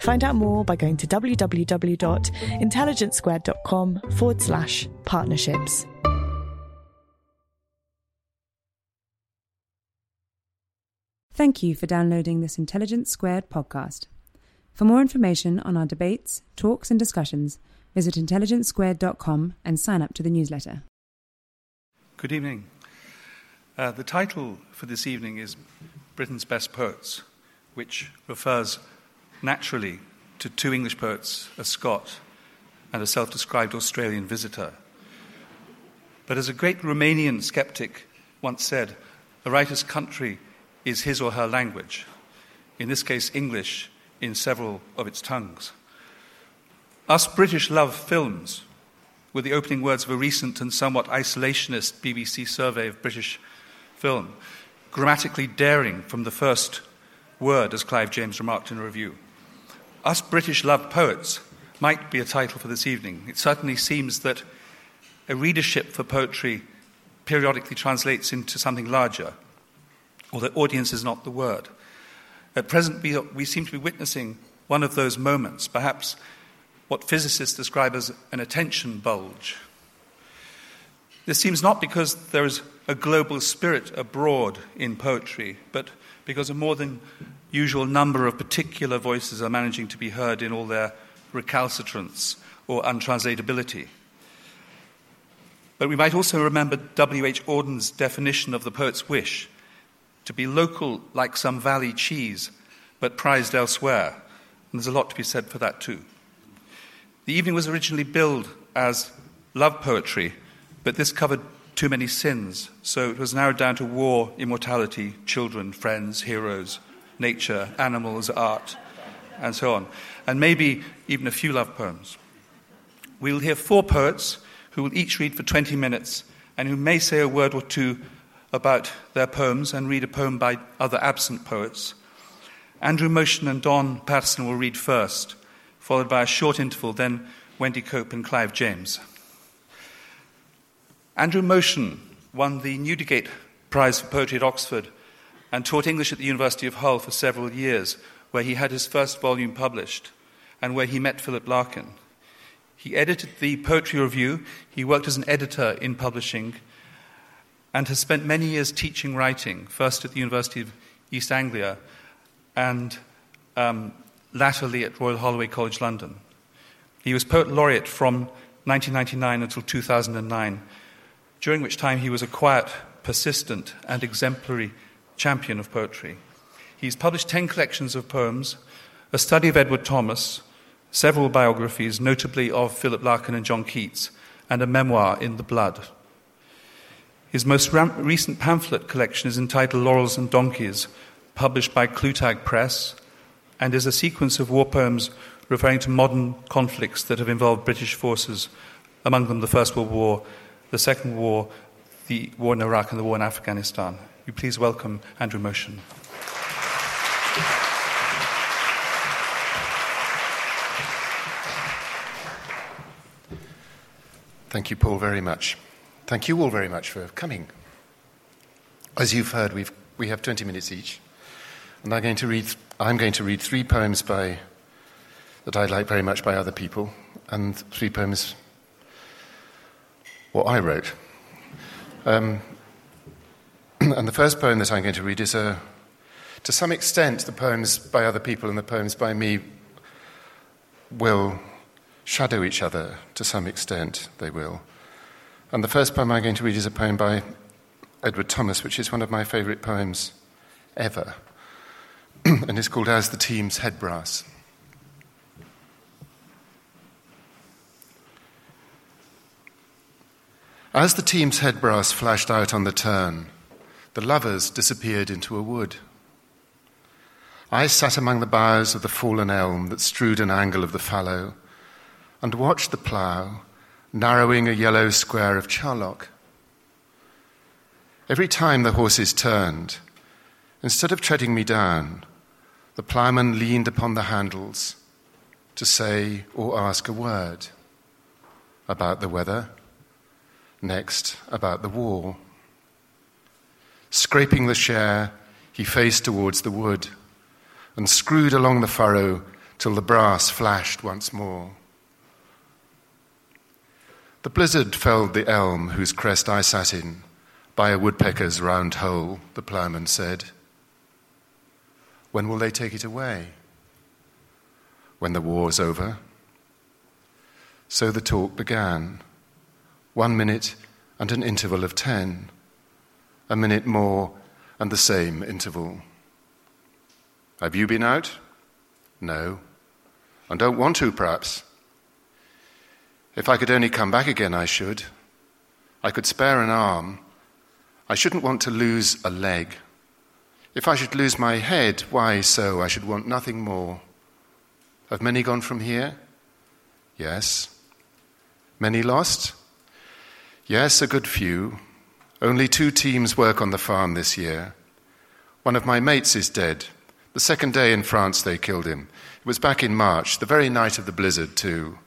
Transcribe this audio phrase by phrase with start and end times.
[0.00, 5.86] Find out more by going to www.intelligencesquared.com forward slash partnerships.
[11.32, 14.08] Thank you for downloading this Intelligence Squared podcast.
[14.74, 17.58] For more information on our debates, talks, and discussions,
[17.94, 20.82] visit intelligencesquared.com and sign up to the newsletter.
[22.18, 22.64] Good evening.
[23.78, 25.56] Uh, the title for this evening is
[26.14, 27.22] Britain's Best Poets,
[27.72, 28.78] which refers
[29.42, 30.00] naturally
[30.38, 32.20] to two English poets, a Scot
[32.92, 34.72] and a self described Australian visitor.
[36.26, 38.06] But as a great Romanian skeptic
[38.42, 38.96] once said,
[39.44, 40.38] a writer's country
[40.84, 42.06] is his or her language,
[42.78, 45.72] in this case, English in several of its tongues.
[47.08, 48.62] Us British love films,
[49.32, 53.38] were the opening words of a recent and somewhat isolationist BBC survey of British
[53.96, 54.34] film,
[54.90, 56.80] grammatically daring from the first
[57.38, 59.16] word, as Clive James remarked in a review.
[60.04, 61.40] Us British love poets
[61.78, 63.24] might be a title for this evening.
[63.28, 64.42] It certainly seems that
[65.28, 66.62] a readership for poetry
[67.26, 69.34] periodically translates into something larger,
[70.32, 71.68] or that audience is not the word.
[72.56, 74.38] At present, we, we seem to be witnessing
[74.68, 76.16] one of those moments, perhaps
[76.88, 79.56] what physicists describe as an attention bulge.
[81.26, 85.90] This seems not because there is a global spirit abroad in poetry, but
[86.24, 87.00] because a more than
[87.50, 90.92] usual number of particular voices are managing to be heard in all their
[91.32, 93.88] recalcitrance or untranslatability.
[95.78, 97.42] But we might also remember W.H.
[97.46, 99.48] Auden's definition of the poet's wish
[100.26, 102.50] to be local like some valley cheese,
[103.00, 104.14] but prized elsewhere.
[104.70, 106.04] And there's a lot to be said for that too.
[107.24, 109.10] The evening was originally billed as
[109.54, 110.34] love poetry,
[110.84, 111.40] but this covered
[111.74, 116.78] too many sins, so it was narrowed down to war, immortality, children, friends, heroes,
[117.20, 118.76] nature, animals, art,
[119.40, 119.86] and so on,
[120.26, 122.16] and maybe even a few love poems.
[123.20, 124.38] We will hear four poets
[124.70, 126.24] who will each read for 20 minutes
[126.56, 127.98] and who may say a word or two
[128.52, 131.94] about their poems and read a poem by other absent poets.
[132.80, 135.34] Andrew Motion and Don Paterson will read first,
[135.78, 137.26] followed by a short interval, then
[137.58, 138.98] Wendy Cope and Clive James.
[141.16, 142.00] Andrew Motion
[142.32, 143.28] won the Newdigate
[143.68, 144.88] Prize for Poetry at Oxford
[145.52, 147.96] and taught English at the University of Hull for several years,
[148.30, 150.10] where he had his first volume published
[150.62, 151.94] and where he met Philip Larkin.
[152.76, 156.54] He edited the Poetry Review, he worked as an editor in publishing,
[157.74, 160.72] and has spent many years teaching writing, first at the University of
[161.10, 161.78] East Anglia
[162.56, 162.98] and
[163.56, 163.92] um,
[164.32, 166.16] latterly at Royal Holloway College London.
[167.02, 168.26] He was Poet Laureate from
[168.64, 170.62] 1999 until 2009,
[171.40, 172.68] during which time he was a quiet,
[173.02, 174.72] persistent, and exemplary
[175.20, 176.16] champion of poetry.
[176.74, 178.56] He's published 10 collections of poems,
[179.12, 180.40] a study of Edward Thomas,
[180.90, 184.10] several biographies, notably of Philip Larkin and John Keats,
[184.48, 185.88] and a memoir, In the Blood.
[187.30, 190.88] His most ram- recent pamphlet collection is entitled Laurels and Donkeys,
[191.34, 192.96] published by Clutag Press,
[193.60, 195.10] and is a sequence of war poems
[195.50, 198.48] referring to modern conflicts that have involved British forces,
[199.04, 200.22] among them the First World War,
[200.70, 201.48] the Second War,
[202.06, 203.98] the war in Iraq, and the war in Afghanistan.
[204.30, 205.80] You please welcome Andrew Motion.
[214.50, 215.58] Thank you, Paul, very much.
[216.06, 217.48] Thank you all very much for coming.
[218.96, 221.00] As you've heard, we've, we have 20 minutes each,
[221.82, 222.46] and I'm going to read,
[222.78, 224.38] I'm going to read three poems by,
[225.44, 226.90] that I like very much by other people,
[227.30, 228.36] and three poems
[230.30, 230.92] what I wrote.
[232.06, 232.42] Um,
[233.96, 235.60] and the first poem that I'm going to read is a,
[236.44, 239.40] to some extent, the poems by other people and the poems by me
[240.90, 241.38] will
[242.04, 244.60] shadow each other to some extent, they will.
[245.52, 247.22] And the first poem I'm going to read is a poem by
[248.02, 250.12] Edward Thomas, which is one of my favourite poems
[250.76, 251.14] ever.
[252.24, 254.24] and it's called As the Team's Head Brass.
[260.72, 263.26] As the team's head brass flashed out on the turn,
[263.94, 265.76] the lovers disappeared into a wood.
[267.50, 270.78] I sat among the boughs of the fallen elm that strewed an angle of the
[270.78, 271.34] fallow
[272.22, 273.42] and watched the plough
[273.92, 276.08] narrowing a yellow square of charlock.
[278.08, 279.78] Every time the horses turned,
[280.62, 282.04] instead of treading me down,
[282.76, 284.76] the ploughman leaned upon the handles
[285.56, 287.48] to say or ask a word
[288.68, 289.50] about the weather,
[290.62, 292.16] next about the war.
[293.90, 295.12] Scraping the share,
[295.52, 296.88] he faced towards the wood
[297.76, 299.22] and screwed along the furrow
[299.58, 301.50] till the brass flashed once more.
[304.22, 307.02] The blizzard felled the elm whose crest I sat in
[307.56, 310.24] by a woodpecker's round hole, the ploughman said.
[312.12, 313.28] When will they take it away?
[314.98, 315.98] When the war's over.
[317.68, 319.00] So the talk began.
[319.94, 320.54] One minute
[320.98, 322.30] and an interval of ten.
[323.30, 324.12] A minute more
[324.58, 325.80] and the same interval.
[327.40, 328.10] Have you been out?
[329.00, 329.38] No.
[330.28, 331.44] And don't want to, perhaps.
[333.14, 334.82] If I could only come back again, I should.
[335.82, 336.98] I could spare an arm.
[337.88, 339.54] I shouldn't want to lose a leg.
[340.54, 342.60] If I should lose my head, why so?
[342.60, 343.80] I should want nothing more.
[344.90, 345.96] Have many gone from here?
[346.98, 347.48] Yes.
[348.58, 349.34] Many lost?
[350.46, 351.60] Yes, a good few.
[352.22, 354.54] Only two teams work on the farm this year.
[355.42, 356.66] One of my mates is dead.
[357.14, 358.88] The second day in France they killed him.
[359.20, 361.78] It was back in March, the very night of the blizzard, too.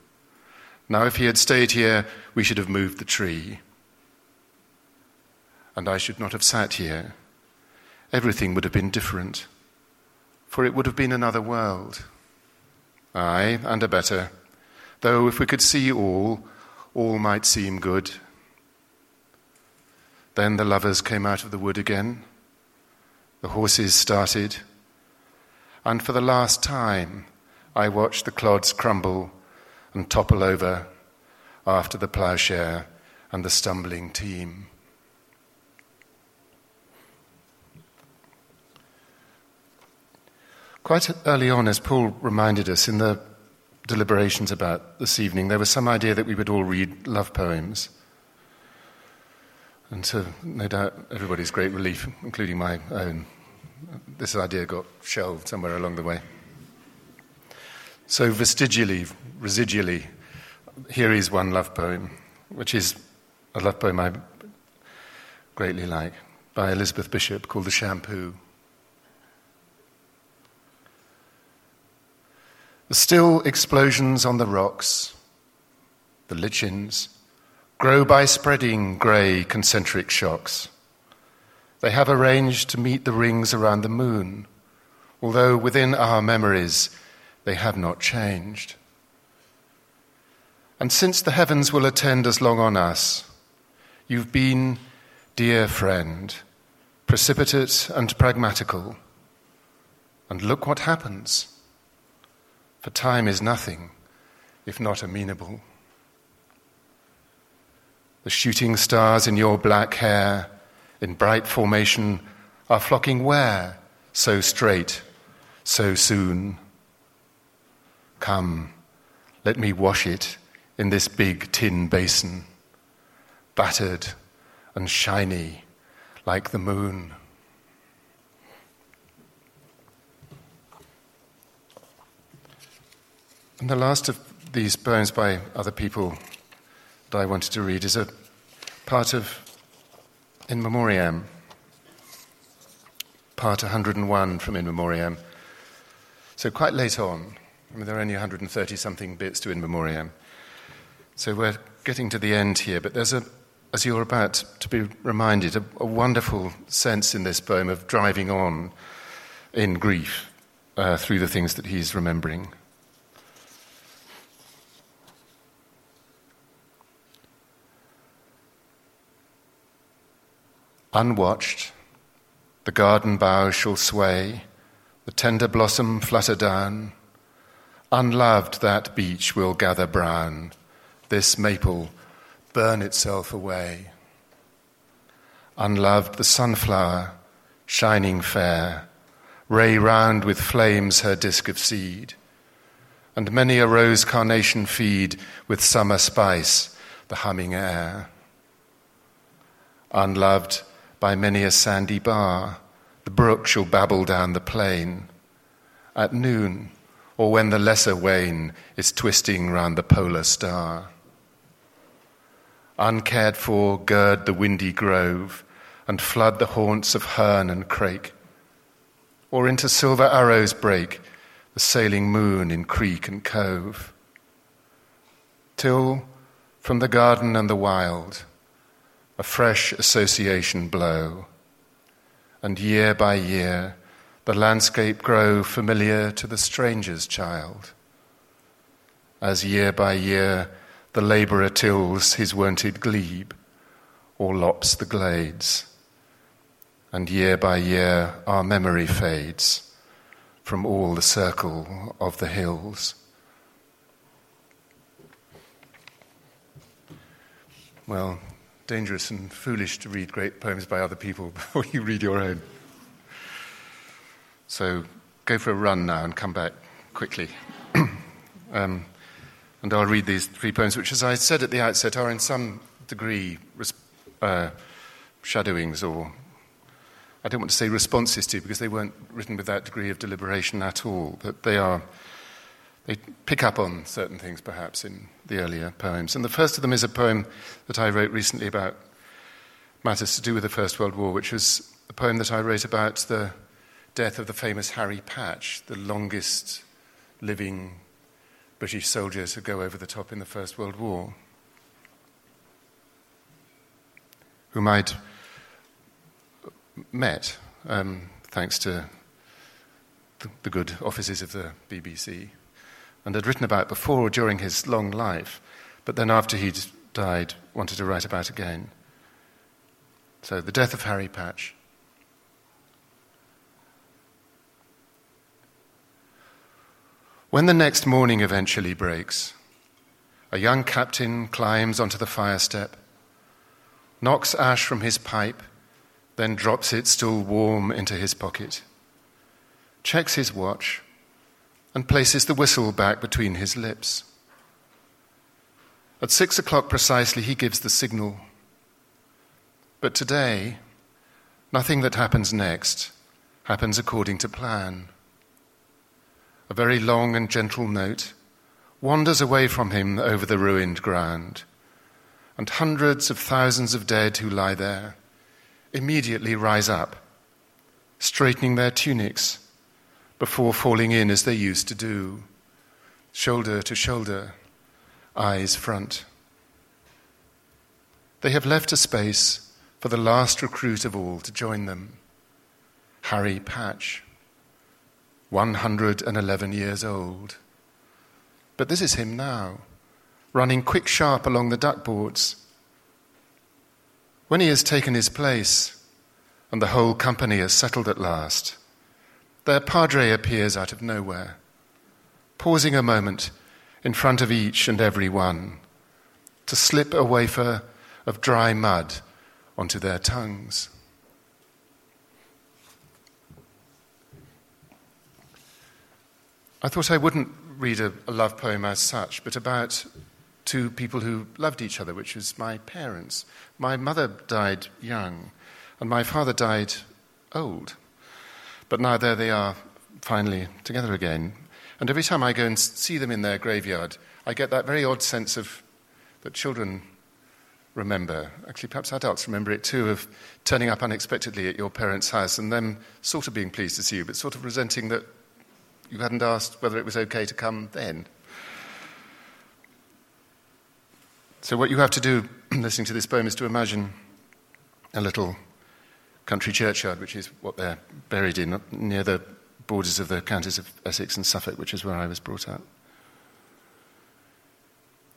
[0.90, 3.60] Now, if he had stayed here, we should have moved the tree.
[5.76, 7.14] And I should not have sat here.
[8.12, 9.48] Everything would have been different,
[10.48, 12.06] for it would have been another world.
[13.16, 14.32] Aye, and a better.
[15.02, 16.44] Though if we could see all,
[16.94, 18.12] all might seem good.
[20.36, 22.24] Then the lovers came out of the wood again.
[23.42, 24.58] The horses started.
[25.86, 27.26] And for the last time,
[27.76, 29.32] I watched the clods crumble
[29.94, 30.88] and topple over
[31.68, 32.86] after the ploughshare
[33.32, 34.68] and the stumbling team.
[40.84, 43.20] Quite early on, as Paul reminded us in the
[43.88, 47.90] deliberations about this evening, there was some idea that we would all read love poems.
[49.94, 53.28] And to no doubt everybody's great relief, including my own,
[54.18, 56.20] this idea got shelved somewhere along the way.
[58.08, 59.06] So, vestigially,
[59.40, 60.08] residually,
[60.90, 62.10] here is one love poem,
[62.50, 62.96] which is
[63.54, 64.14] a love poem I
[65.54, 66.14] greatly like,
[66.56, 68.34] by Elizabeth Bishop called The Shampoo.
[72.88, 75.14] The still explosions on the rocks,
[76.30, 77.10] the lichens,
[77.84, 80.70] grow by spreading grey concentric shocks.
[81.82, 84.48] They have arranged to meet the rings around the moon,
[85.22, 86.90] although within our memories
[87.44, 88.76] they have not changed.
[90.80, 93.30] And since the heavens will attend as long on us,
[94.08, 94.80] you've been,
[95.36, 96.34] dear friend,
[97.06, 98.96] precipitate and pragmatical.
[100.30, 101.50] And look what happens.
[102.80, 103.90] For time is nothing
[104.66, 105.60] if not amenable.
[108.24, 110.50] The shooting stars in your black hair,
[111.02, 112.22] in bright formation,
[112.70, 113.78] are flocking where?
[114.14, 115.02] So straight,
[115.64, 116.58] so soon.
[118.20, 118.74] Come,
[119.44, 120.38] let me wash it
[120.78, 122.46] in this big tin basin,
[123.56, 124.08] battered
[124.74, 125.64] and shiny
[126.26, 127.14] like the moon.
[133.60, 134.20] And the last of
[134.54, 136.18] these poems by other people
[137.14, 138.08] that I wanted to read is a
[138.88, 139.40] part of
[140.50, 141.26] In Memoriam,
[143.36, 145.18] part 101 from In Memoriam.
[146.36, 147.36] So, quite late on,
[147.72, 150.12] I mean, there are only 130 something bits to In Memoriam.
[151.16, 153.24] So we're getting to the end here, but there's a,
[153.74, 158.32] as you're about to be reminded, a, a wonderful sense in this poem of driving
[158.32, 158.72] on
[159.54, 160.32] in grief
[160.78, 162.48] uh, through the things that he's remembering.
[170.94, 171.72] Unwatched,
[172.66, 174.44] the garden bough shall sway,
[175.06, 176.94] the tender blossom flutter down
[177.94, 180.52] Unloved, that beech will gather brown,
[181.10, 181.90] this maple
[182.52, 183.92] burn itself away.
[185.60, 187.12] Unloved, the sunflower,
[187.68, 188.90] shining fair,
[189.48, 192.16] ray round with flames her disk of seed,
[193.16, 196.76] and many a rose carnation feed with summer spice
[197.10, 198.10] the humming air.
[199.92, 200.64] Unloved
[201.04, 202.60] by many a sandy bar,
[203.04, 205.10] the brook shall babble down the plain.
[205.98, 206.72] At noon,
[207.18, 210.92] or when the lesser wain is twisting round the polar star.
[212.80, 215.44] Uncared for, gird the windy grove
[215.90, 218.14] and flood the haunts of hern and crake,
[219.30, 221.02] or into silver arrows break
[221.54, 223.94] the sailing moon in creek and cove,
[225.58, 226.06] till
[226.62, 228.24] from the garden and the wild
[229.18, 231.26] a fresh association blow,
[232.42, 233.76] and year by year
[234.26, 237.74] the landscape grow familiar to the stranger's child.
[239.22, 240.50] As year by year
[240.94, 243.34] the labourer tills his wonted glebe,
[244.18, 245.66] or lops the glades,
[246.92, 249.72] and year by year our memory fades
[250.44, 252.96] from all the circle of the hills.
[257.88, 258.20] Well,
[258.74, 262.42] dangerous and foolish to read great poems by other people before you read your own.
[264.48, 264.84] So
[265.26, 266.54] go for a run now and come back
[266.96, 267.28] quickly.
[268.52, 268.84] um,
[269.62, 272.18] and I'll read these three poems, which, as I said at the outset, are in
[272.18, 273.38] some degree
[274.24, 274.50] uh,
[275.22, 276.12] shadowings or
[277.24, 280.00] I don't want to say responses to because they weren't written with that degree of
[280.00, 281.84] deliberation at all, but they are
[282.86, 286.16] they pick up on certain things perhaps in the earlier poems.
[286.16, 287.26] And the first of them is a poem
[287.68, 288.76] that I wrote recently about
[289.84, 292.66] matters to do with the First World War, which was a poem that I wrote
[292.66, 293.32] about the
[293.96, 296.64] death of the famous Harry Patch, the longest
[297.22, 297.80] living
[298.60, 301.16] British soldier to go over the top in the First World War,
[304.52, 304.92] whom I'd
[306.92, 307.38] met
[307.68, 308.90] um, thanks to
[310.20, 312.30] the, the good offices of the BBC
[313.06, 315.42] and had written about before or during his long life,
[315.86, 316.60] but then after he'd
[316.94, 318.70] died, wanted to write about again.
[320.22, 321.54] So, the death of Harry Patch.
[327.30, 329.34] When the next morning eventually breaks,
[330.32, 332.78] a young captain climbs onto the fire step,
[334.02, 335.42] knocks ash from his pipe,
[336.16, 338.62] then drops it still warm into his pocket,
[339.82, 340.84] checks his watch,
[341.74, 344.04] and places the whistle back between his lips.
[346.02, 348.18] At six o'clock precisely, he gives the signal.
[349.82, 350.58] But today,
[351.52, 352.92] nothing that happens next
[353.44, 354.90] happens according to plan
[356.50, 358.14] a very long and gentle note,
[358.82, 361.44] wanders away from him over the ruined ground,
[362.38, 364.96] and hundreds of thousands of dead who lie there
[365.72, 366.96] immediately rise up,
[367.98, 369.40] straightening their tunics
[370.20, 372.24] before falling in as they used to do,
[373.12, 374.34] shoulder to shoulder,
[375.16, 376.06] eyes front.
[378.22, 381.98] They have left a space for the last recruit of all to join them,
[383.02, 384.04] Harry Patch.
[385.34, 387.38] 111 years old.
[388.56, 389.62] But this is him now,
[390.32, 392.36] running quick sharp along the duckboards.
[394.28, 395.84] When he has taken his place
[396.52, 398.58] and the whole company has settled at last,
[399.46, 401.38] their padre appears out of nowhere,
[402.38, 403.32] pausing a moment
[403.84, 405.58] in front of each and every one
[406.46, 407.62] to slip a wafer
[408.06, 408.96] of dry mud
[409.58, 410.70] onto their tongues.
[416.62, 419.86] I thought I wouldn't read a, a, love poem as such, but about
[420.46, 423.26] two people who loved each other, which was my parents.
[423.58, 425.32] My mother died young,
[425.82, 426.74] and my father died
[427.34, 427.76] old.
[428.74, 429.56] But now there they are,
[430.02, 431.34] finally together again.
[431.80, 434.84] And every time I go and see them in their graveyard, I get that very
[434.84, 435.62] odd sense of
[436.22, 436.82] that children
[437.76, 438.32] remember.
[438.50, 440.08] Actually, perhaps adults remember it too, of
[440.44, 443.98] turning up unexpectedly at your parents' house and them sort of being pleased to see
[443.98, 445.06] you, but sort of resenting that
[445.92, 448.08] you hadn't asked whether it was okay to come then.
[451.42, 453.94] So, what you have to do listening to this poem is to imagine
[454.96, 455.36] a little
[456.26, 459.22] country churchyard, which is what they're buried in, near the
[459.68, 462.62] borders of the counties of Essex and Suffolk, which is where I was brought up.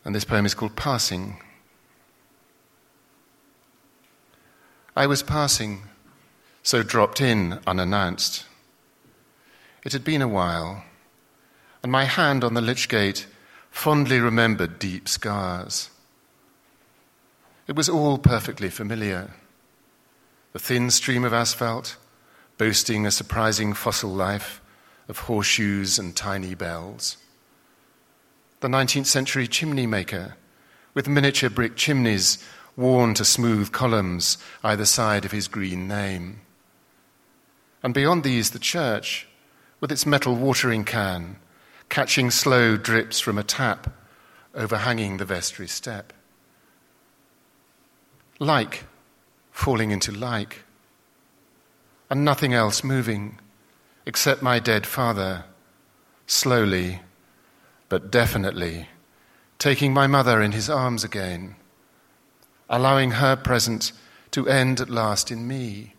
[0.04, 1.42] And this poem is called Passing.
[4.96, 5.82] I was passing,
[6.62, 8.46] so dropped in unannounced.
[9.84, 10.84] It had been a while,
[11.82, 13.26] and my hand on the lich gate
[13.70, 15.90] fondly remembered deep scars.
[17.66, 19.32] It was all perfectly familiar.
[20.56, 21.98] The thin stream of asphalt,
[22.56, 24.62] boasting a surprising fossil life
[25.06, 27.18] of horseshoes and tiny bells.
[28.60, 30.36] The 19th century chimney maker,
[30.94, 32.42] with miniature brick chimneys
[32.75, 36.40] worn to smooth columns either side of his green name.
[37.82, 39.28] And beyond these, the church,
[39.78, 41.36] with its metal watering can,
[41.90, 43.92] catching slow drips from a tap
[44.54, 46.14] overhanging the vestry step.
[48.38, 48.84] Like
[49.56, 50.64] falling into like,
[52.10, 53.40] and nothing else moving
[54.04, 55.44] except my dead father,
[56.26, 57.00] slowly
[57.88, 58.86] but definitely
[59.58, 61.56] taking my mother in his arms again,
[62.68, 63.94] allowing her presence
[64.30, 65.94] to end at last in me,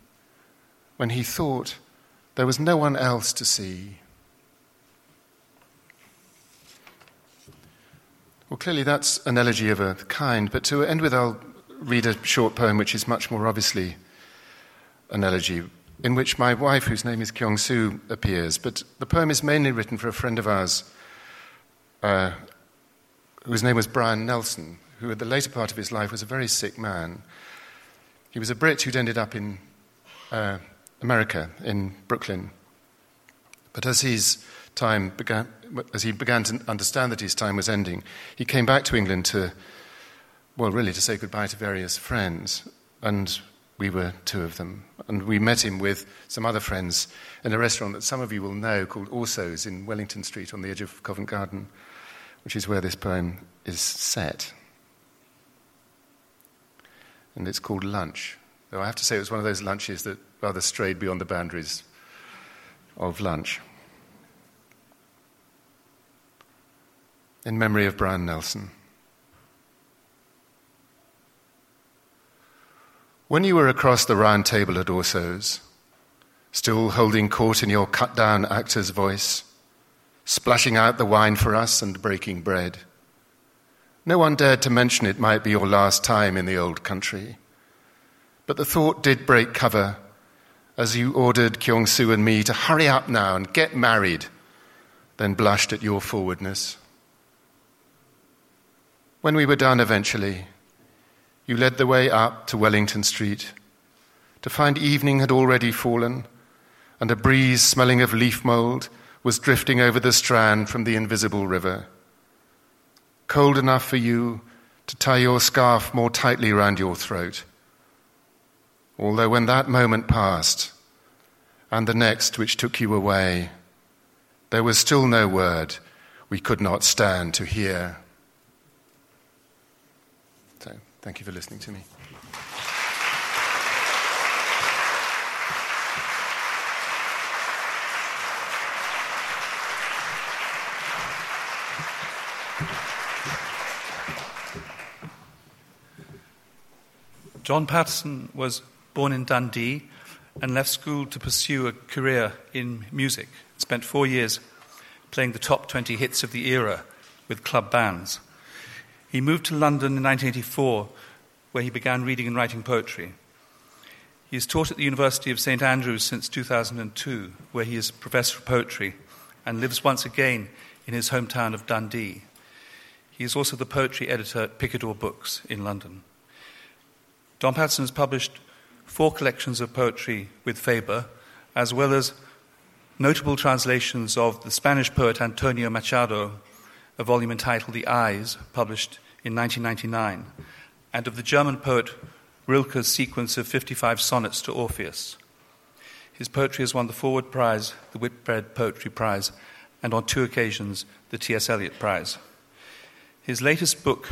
[0.97, 1.77] when he thought
[2.35, 3.97] there was no one else to see.
[8.49, 11.39] Well, clearly that's an elegy of a kind, but to end with, I'll
[11.79, 13.95] read a short poem which is much more obviously
[15.11, 15.63] an elegy,
[16.03, 18.57] in which my wife, whose name is Kyung Soo, appears.
[18.57, 20.83] But the poem is mainly written for a friend of ours,
[22.03, 22.31] uh,
[23.45, 26.25] whose name was Brian Nelson, who at the later part of his life was a
[26.25, 27.21] very sick man.
[28.29, 29.57] He was a Brit who'd ended up in
[30.31, 30.57] uh,
[31.01, 32.51] America, in Brooklyn.
[33.73, 34.43] But as his
[34.75, 35.47] time began,
[35.93, 38.03] as he began to understand that his time was ending,
[38.35, 39.53] he came back to England to,
[40.57, 42.67] well, really to say goodbye to various friends.
[43.01, 43.39] And
[43.77, 44.85] we were two of them.
[45.07, 47.07] And we met him with some other friends
[47.43, 50.61] in a restaurant that some of you will know called Orso's in Wellington Street on
[50.61, 51.67] the edge of Covent Garden,
[52.43, 54.51] which is where this poem is set.
[57.35, 58.37] And it's called Lunch.
[58.71, 61.21] Though I have to say it was one of those lunches that rather strayed beyond
[61.21, 61.83] the boundaries
[62.97, 63.61] of lunch.
[67.45, 68.71] In memory of Brian Nelson.
[73.27, 75.59] When you were across the round table at Orso's,
[76.53, 79.43] still holding court in your cut down actor's voice,
[80.23, 82.77] splashing out the wine for us and breaking bread,
[84.05, 87.37] no one dared to mention it might be your last time in the old country.
[88.45, 89.97] But the thought did break cover
[90.77, 94.27] as you ordered Kyung Soo and me to hurry up now and get married,
[95.17, 96.77] then blushed at your forwardness.
[99.19, 100.45] When we were done eventually,
[101.47, 103.53] you led the way up to Wellington Street
[104.41, 106.25] to find evening had already fallen
[106.99, 108.89] and a breeze smelling of leaf mould
[109.23, 111.87] was drifting over the strand from the invisible river.
[113.27, 114.41] Cold enough for you
[114.87, 117.43] to tie your scarf more tightly round your throat.
[118.99, 120.71] Although when that moment passed
[121.71, 123.49] and the next which took you away,
[124.49, 125.75] there was still no word
[126.29, 127.97] we could not stand to hear.
[131.07, 131.79] Thank you for listening to me.
[147.45, 148.61] Don Paterson was
[148.93, 149.83] born in Dundee
[150.41, 153.29] and left school to pursue a career in music.
[153.57, 154.41] Spent four years
[155.11, 156.83] playing the top 20 hits of the era
[157.29, 158.19] with club bands.
[159.09, 160.89] He moved to London in 1984,
[161.51, 163.13] where he began reading and writing poetry.
[164.29, 168.39] He has taught at the University of St Andrews since 2002, where he is professor
[168.39, 168.95] of poetry
[169.45, 170.49] and lives once again
[170.85, 172.23] in his hometown of Dundee.
[173.09, 176.03] He is also the poetry editor at Picador Books in London.
[177.39, 178.39] Don Paterson has published
[178.85, 181.05] four collections of poetry with Faber,
[181.55, 182.13] as well as
[182.99, 186.33] notable translations of the Spanish poet Antonio Machado
[186.97, 190.25] a volume entitled The Eyes, published in 1999,
[190.93, 191.91] and of the German poet
[192.47, 195.17] Rilke's sequence of 55 sonnets to Orpheus.
[196.13, 199.31] His poetry has won the Forward Prize, the Whitbread Poetry Prize,
[199.83, 201.49] and on two occasions the T.S.
[201.49, 202.17] Eliot Prize.
[203.21, 204.09] His latest book,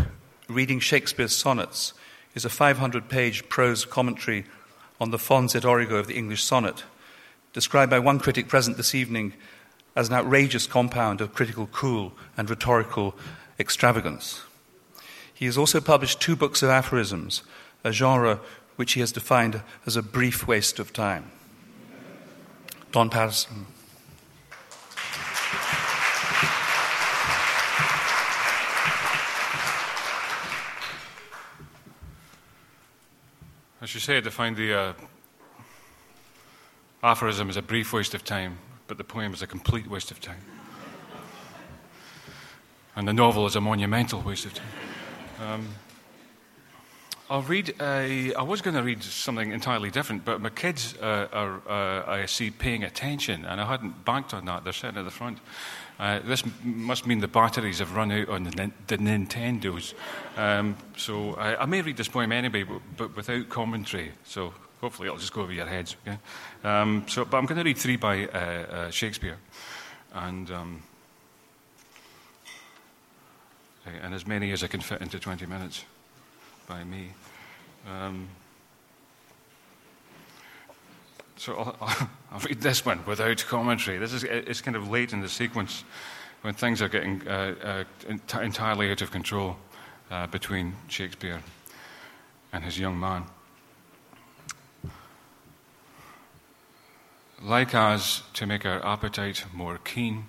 [0.47, 1.93] Reading Shakespeare's Sonnets,
[2.35, 4.45] is a 500 page prose commentary
[4.99, 6.83] on the fons et origo of the English sonnet,
[7.53, 9.33] described by one critic present this evening
[9.95, 13.15] as an outrageous compound of critical cool and rhetorical
[13.59, 14.43] extravagance.
[15.33, 17.43] He has also published two books of aphorisms,
[17.83, 18.39] a genre
[18.75, 21.31] which he has defined as a brief waste of time.
[22.91, 23.65] Don Paterson.
[33.81, 34.93] As you say, I defined the uh,
[37.03, 40.21] aphorism as a brief waste of time but the poem is a complete waste of
[40.21, 40.41] time.
[42.95, 44.67] And the novel is a monumental waste of time.
[45.41, 45.67] Um,
[47.27, 47.73] I'll read.
[47.81, 52.09] A, I was going to read something entirely different, but my kids uh, are, uh,
[52.09, 54.63] I see, paying attention, and I hadn't banked on that.
[54.63, 55.39] They're sitting at the front.
[55.99, 59.93] Uh, this must mean the batteries have run out on the, the Nintendos.
[60.37, 64.11] Um, so I, I, may read this poem anyway, but, but, without commentary.
[64.25, 64.53] So
[64.85, 65.95] hopefully it'll just go over your heads.
[66.07, 66.19] Okay?
[66.63, 69.37] Um, so, but I'm going to read three by uh, uh, Shakespeare,
[70.13, 70.83] and um,
[74.03, 75.85] and as many as I can fit into 20 minutes
[76.67, 77.09] by me.
[77.89, 78.27] Um,
[81.35, 81.75] so I'll,
[82.31, 83.97] I'll, read this one without commentary.
[83.97, 85.83] This is it's kind of late in the sequence
[86.43, 89.57] when things are getting uh, uh, entirely out of control
[90.11, 91.41] uh, between Shakespeare
[92.53, 93.25] and his young man.
[97.45, 100.25] Like as to make our appetite more keen,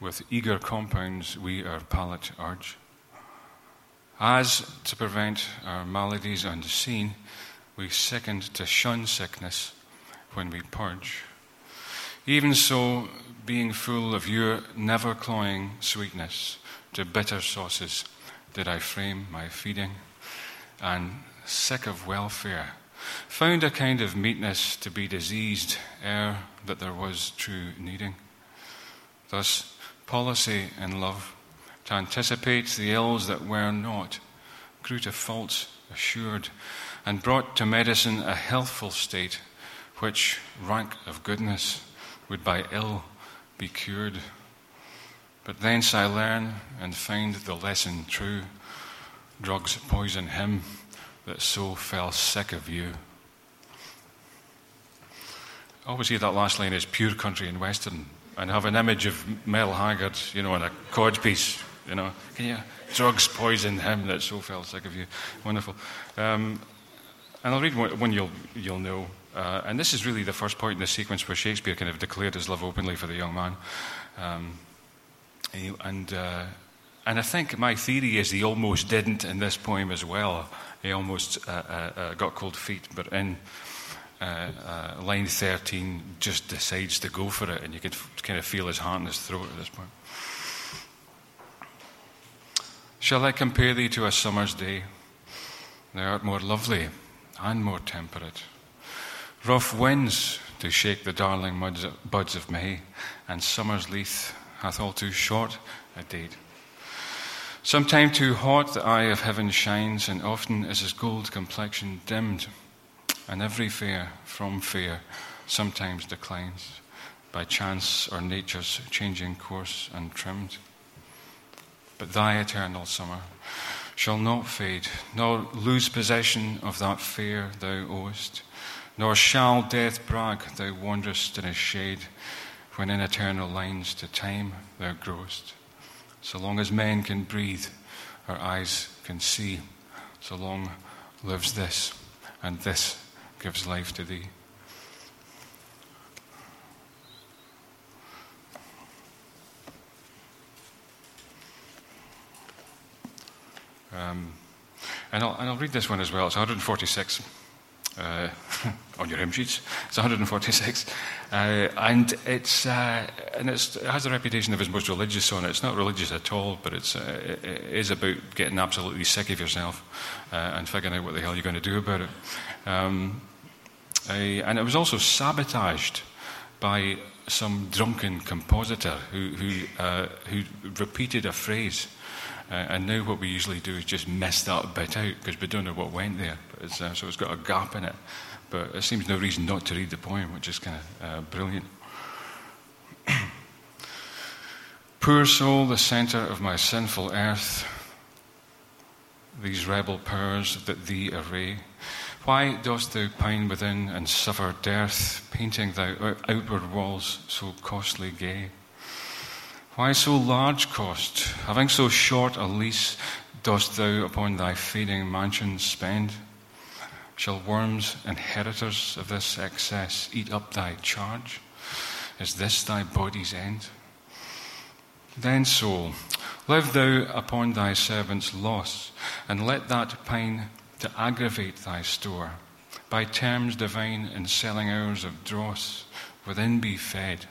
[0.00, 2.76] with eager compounds we our palate urge
[4.18, 7.14] as to prevent our maladies unseen,
[7.76, 9.72] we second to shun sickness
[10.34, 11.22] when we purge.
[12.26, 13.08] Even so,
[13.44, 16.58] being full of your never cloying sweetness,
[16.94, 18.04] to bitter sauces
[18.54, 19.92] did I frame my feeding,
[20.82, 21.10] and
[21.44, 22.72] sick of welfare,
[23.28, 28.14] found a kind of meetness to be diseased ere that there was true needing.
[29.28, 29.74] Thus,
[30.06, 31.34] policy and love
[31.86, 34.20] to anticipate the ills that were not,
[34.82, 36.48] grew to faults assured,
[37.04, 39.40] and brought to medicine a healthful state,
[39.98, 41.84] which rank of goodness
[42.28, 43.04] would by ill
[43.58, 44.18] be cured.
[45.44, 48.42] But thence I learn and find the lesson true
[49.40, 50.62] drugs poison him
[51.26, 52.92] that so fell sick of you.
[55.86, 59.06] I always hear that last line as pure country and western and have an image
[59.06, 62.56] of Merle Haggard, you know, in a codpiece you know, can you?
[62.94, 65.06] Drugs poisoned him that so fell sick of you.
[65.44, 65.74] Wonderful.
[66.16, 66.60] Um,
[67.44, 69.06] and I'll read one you'll, you'll know.
[69.34, 71.98] Uh, and this is really the first point in the sequence where Shakespeare kind of
[71.98, 73.56] declared his love openly for the young man.
[74.18, 74.58] Um,
[75.52, 76.44] and, uh,
[77.06, 80.48] and I think my theory is he almost didn't in this poem as well.
[80.82, 83.36] He almost uh, uh, uh got cold feet, but in
[85.02, 88.66] line 13 just decides to go for it, and you can f- kind of feel
[88.66, 89.90] his heart in his throat at this point.
[92.98, 94.82] Shall I compare thee to a summer's day?
[95.94, 96.88] Thou art more lovely
[97.40, 98.42] and more temperate.
[99.44, 101.60] Rough winds do shake the darling
[102.10, 102.80] buds of May,
[103.28, 105.58] and summer's leaf hath all too short
[105.96, 106.36] a date.
[107.66, 112.46] Sometime too hot the eye of heaven shines, and often is his gold complexion dimmed,
[113.26, 115.00] and every fair from fair
[115.48, 116.80] sometimes declines,
[117.32, 120.58] by chance or nature's changing course untrimmed.
[121.98, 123.22] But thy eternal summer
[123.96, 128.42] shall not fade, nor lose possession of that fair thou owest,
[128.96, 132.02] nor shall death brag thou wanderest in his shade,
[132.76, 135.52] when in eternal lines to time thou growest.
[136.26, 137.66] So long as men can breathe,
[138.26, 139.60] our eyes can see,
[140.18, 140.72] so long
[141.22, 141.92] lives this,
[142.42, 143.00] and this
[143.38, 144.24] gives life to thee.
[153.96, 154.32] Um,
[155.12, 156.26] and, I'll, and, I'll, read this one as well.
[156.26, 157.22] It's 146
[157.98, 158.28] uh,
[158.98, 159.60] on your hymn sheets.
[159.88, 160.86] It's 146,
[161.32, 165.44] uh, and it's uh, and it's, it has the reputation of his most religious song.
[165.44, 169.30] It's not religious at all, but it's uh, it, it is about getting absolutely sick
[169.30, 169.82] of yourself
[170.32, 172.10] uh, and figuring out what the hell you're going to do about it.
[172.66, 173.20] Um,
[174.08, 176.02] and it was also sabotaged
[176.60, 180.42] by some drunken compositor who who, uh, who
[180.78, 181.88] repeated a phrase
[182.48, 185.64] and now what we usually do is just mess that bit out because we don't
[185.64, 186.38] know what went there.
[186.60, 187.94] It's, uh, so it's got a gap in it.
[188.50, 191.20] But it seems no reason not to read the poem, which is kind of uh,
[191.22, 191.64] brilliant.
[195.00, 197.66] Poor soul, the centre of my sinful earth,
[199.42, 201.58] these rebel powers that thee array.
[202.24, 205.94] Why dost thou pine within and suffer dearth, painting thy
[206.28, 208.50] outward walls so costly gay?
[209.76, 211.26] Why so large cost?
[211.46, 212.96] Having so short a lease,
[213.42, 216.12] dost thou upon thy fading mansion spend?
[217.16, 221.40] Shall worms, inheritors of this excess, eat up thy charge?
[222.20, 223.66] Is this thy body's end?
[225.16, 225.92] Then, soul,
[226.46, 228.92] live thou upon thy servant's loss,
[229.28, 230.50] and let that pine
[230.80, 232.32] to aggravate thy store.
[232.90, 235.86] By terms divine in selling hours of dross,
[236.26, 237.24] within be fed,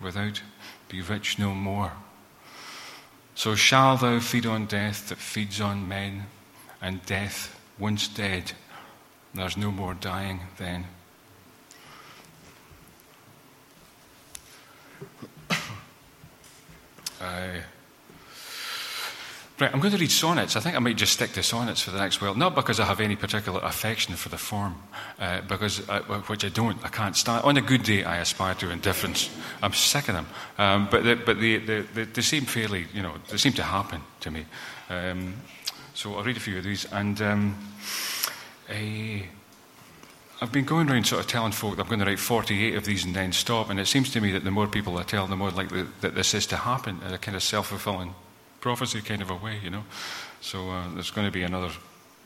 [0.00, 0.42] without
[0.88, 1.92] be rich no more.
[3.34, 6.26] So shall thou feed on death that feeds on men,
[6.82, 8.52] and death, once dead,
[9.34, 10.86] there's no more dying then.
[17.20, 17.60] Uh,
[19.60, 20.56] Right, I'm going to read sonnets.
[20.56, 22.34] I think I might just stick to sonnets for the next while.
[22.34, 24.74] Not because I have any particular affection for the form,
[25.18, 26.82] uh, because I, which I don't.
[26.82, 27.44] I can't stand.
[27.44, 29.28] On a good day, I aspire to indifference.
[29.62, 30.26] I'm sick of them.
[30.56, 33.62] Um, but the, but they, they, they, they, seem fairly, you know, they seem to
[33.62, 34.46] happen to me.
[34.88, 35.34] Um,
[35.92, 36.86] so I'll read a few of these.
[36.90, 37.54] And um,
[38.70, 39.26] a,
[40.40, 43.04] I've been going around sort of telling folk I'm going to write 48 of these
[43.04, 43.70] and then stop.
[43.70, 46.14] And it seems to me that the more people I tell, the more likely that
[46.14, 48.14] this is to happen, in a kind of self fulfilling
[48.60, 49.84] prophecy kind of a way, you know.
[50.40, 51.70] So uh, there's going to be another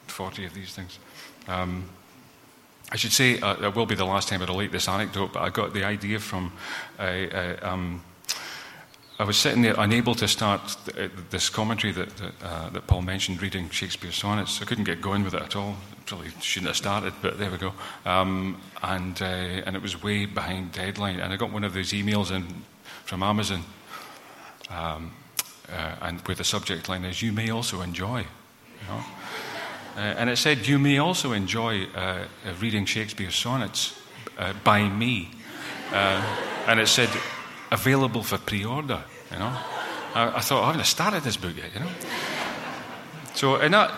[0.06, 0.98] 40 of these things.
[1.48, 1.88] Um,
[2.90, 5.42] I should say uh, it will be the last time I relate this anecdote, but
[5.42, 6.52] I got the idea from.
[6.98, 8.02] Uh, um,
[9.16, 13.02] I was sitting there unable to start th- this commentary that, that, uh, that, Paul
[13.02, 14.60] mentioned, reading Shakespeare's sonnets.
[14.60, 15.76] I couldn't get going with it at all.
[16.04, 17.74] Probably shouldn't have started, but there we go.
[18.04, 21.20] Um, and, uh, and it was way behind deadline.
[21.20, 22.64] And I got one of those emails in
[23.04, 23.62] from Amazon.
[24.68, 25.12] Um,
[25.72, 28.18] uh, and where the subject line is, you may also enjoy.
[28.18, 29.04] You know?
[29.96, 32.24] uh, and it said, you may also enjoy uh,
[32.60, 33.96] reading Shakespeare's sonnets
[34.38, 35.30] uh, by me.
[35.92, 36.20] Uh,
[36.66, 37.08] and it said,
[37.74, 39.04] available for pre order.
[39.30, 39.56] You know?
[40.14, 41.90] I, I, thought, I haven't started this book yet, you know?
[43.34, 43.90] So, in that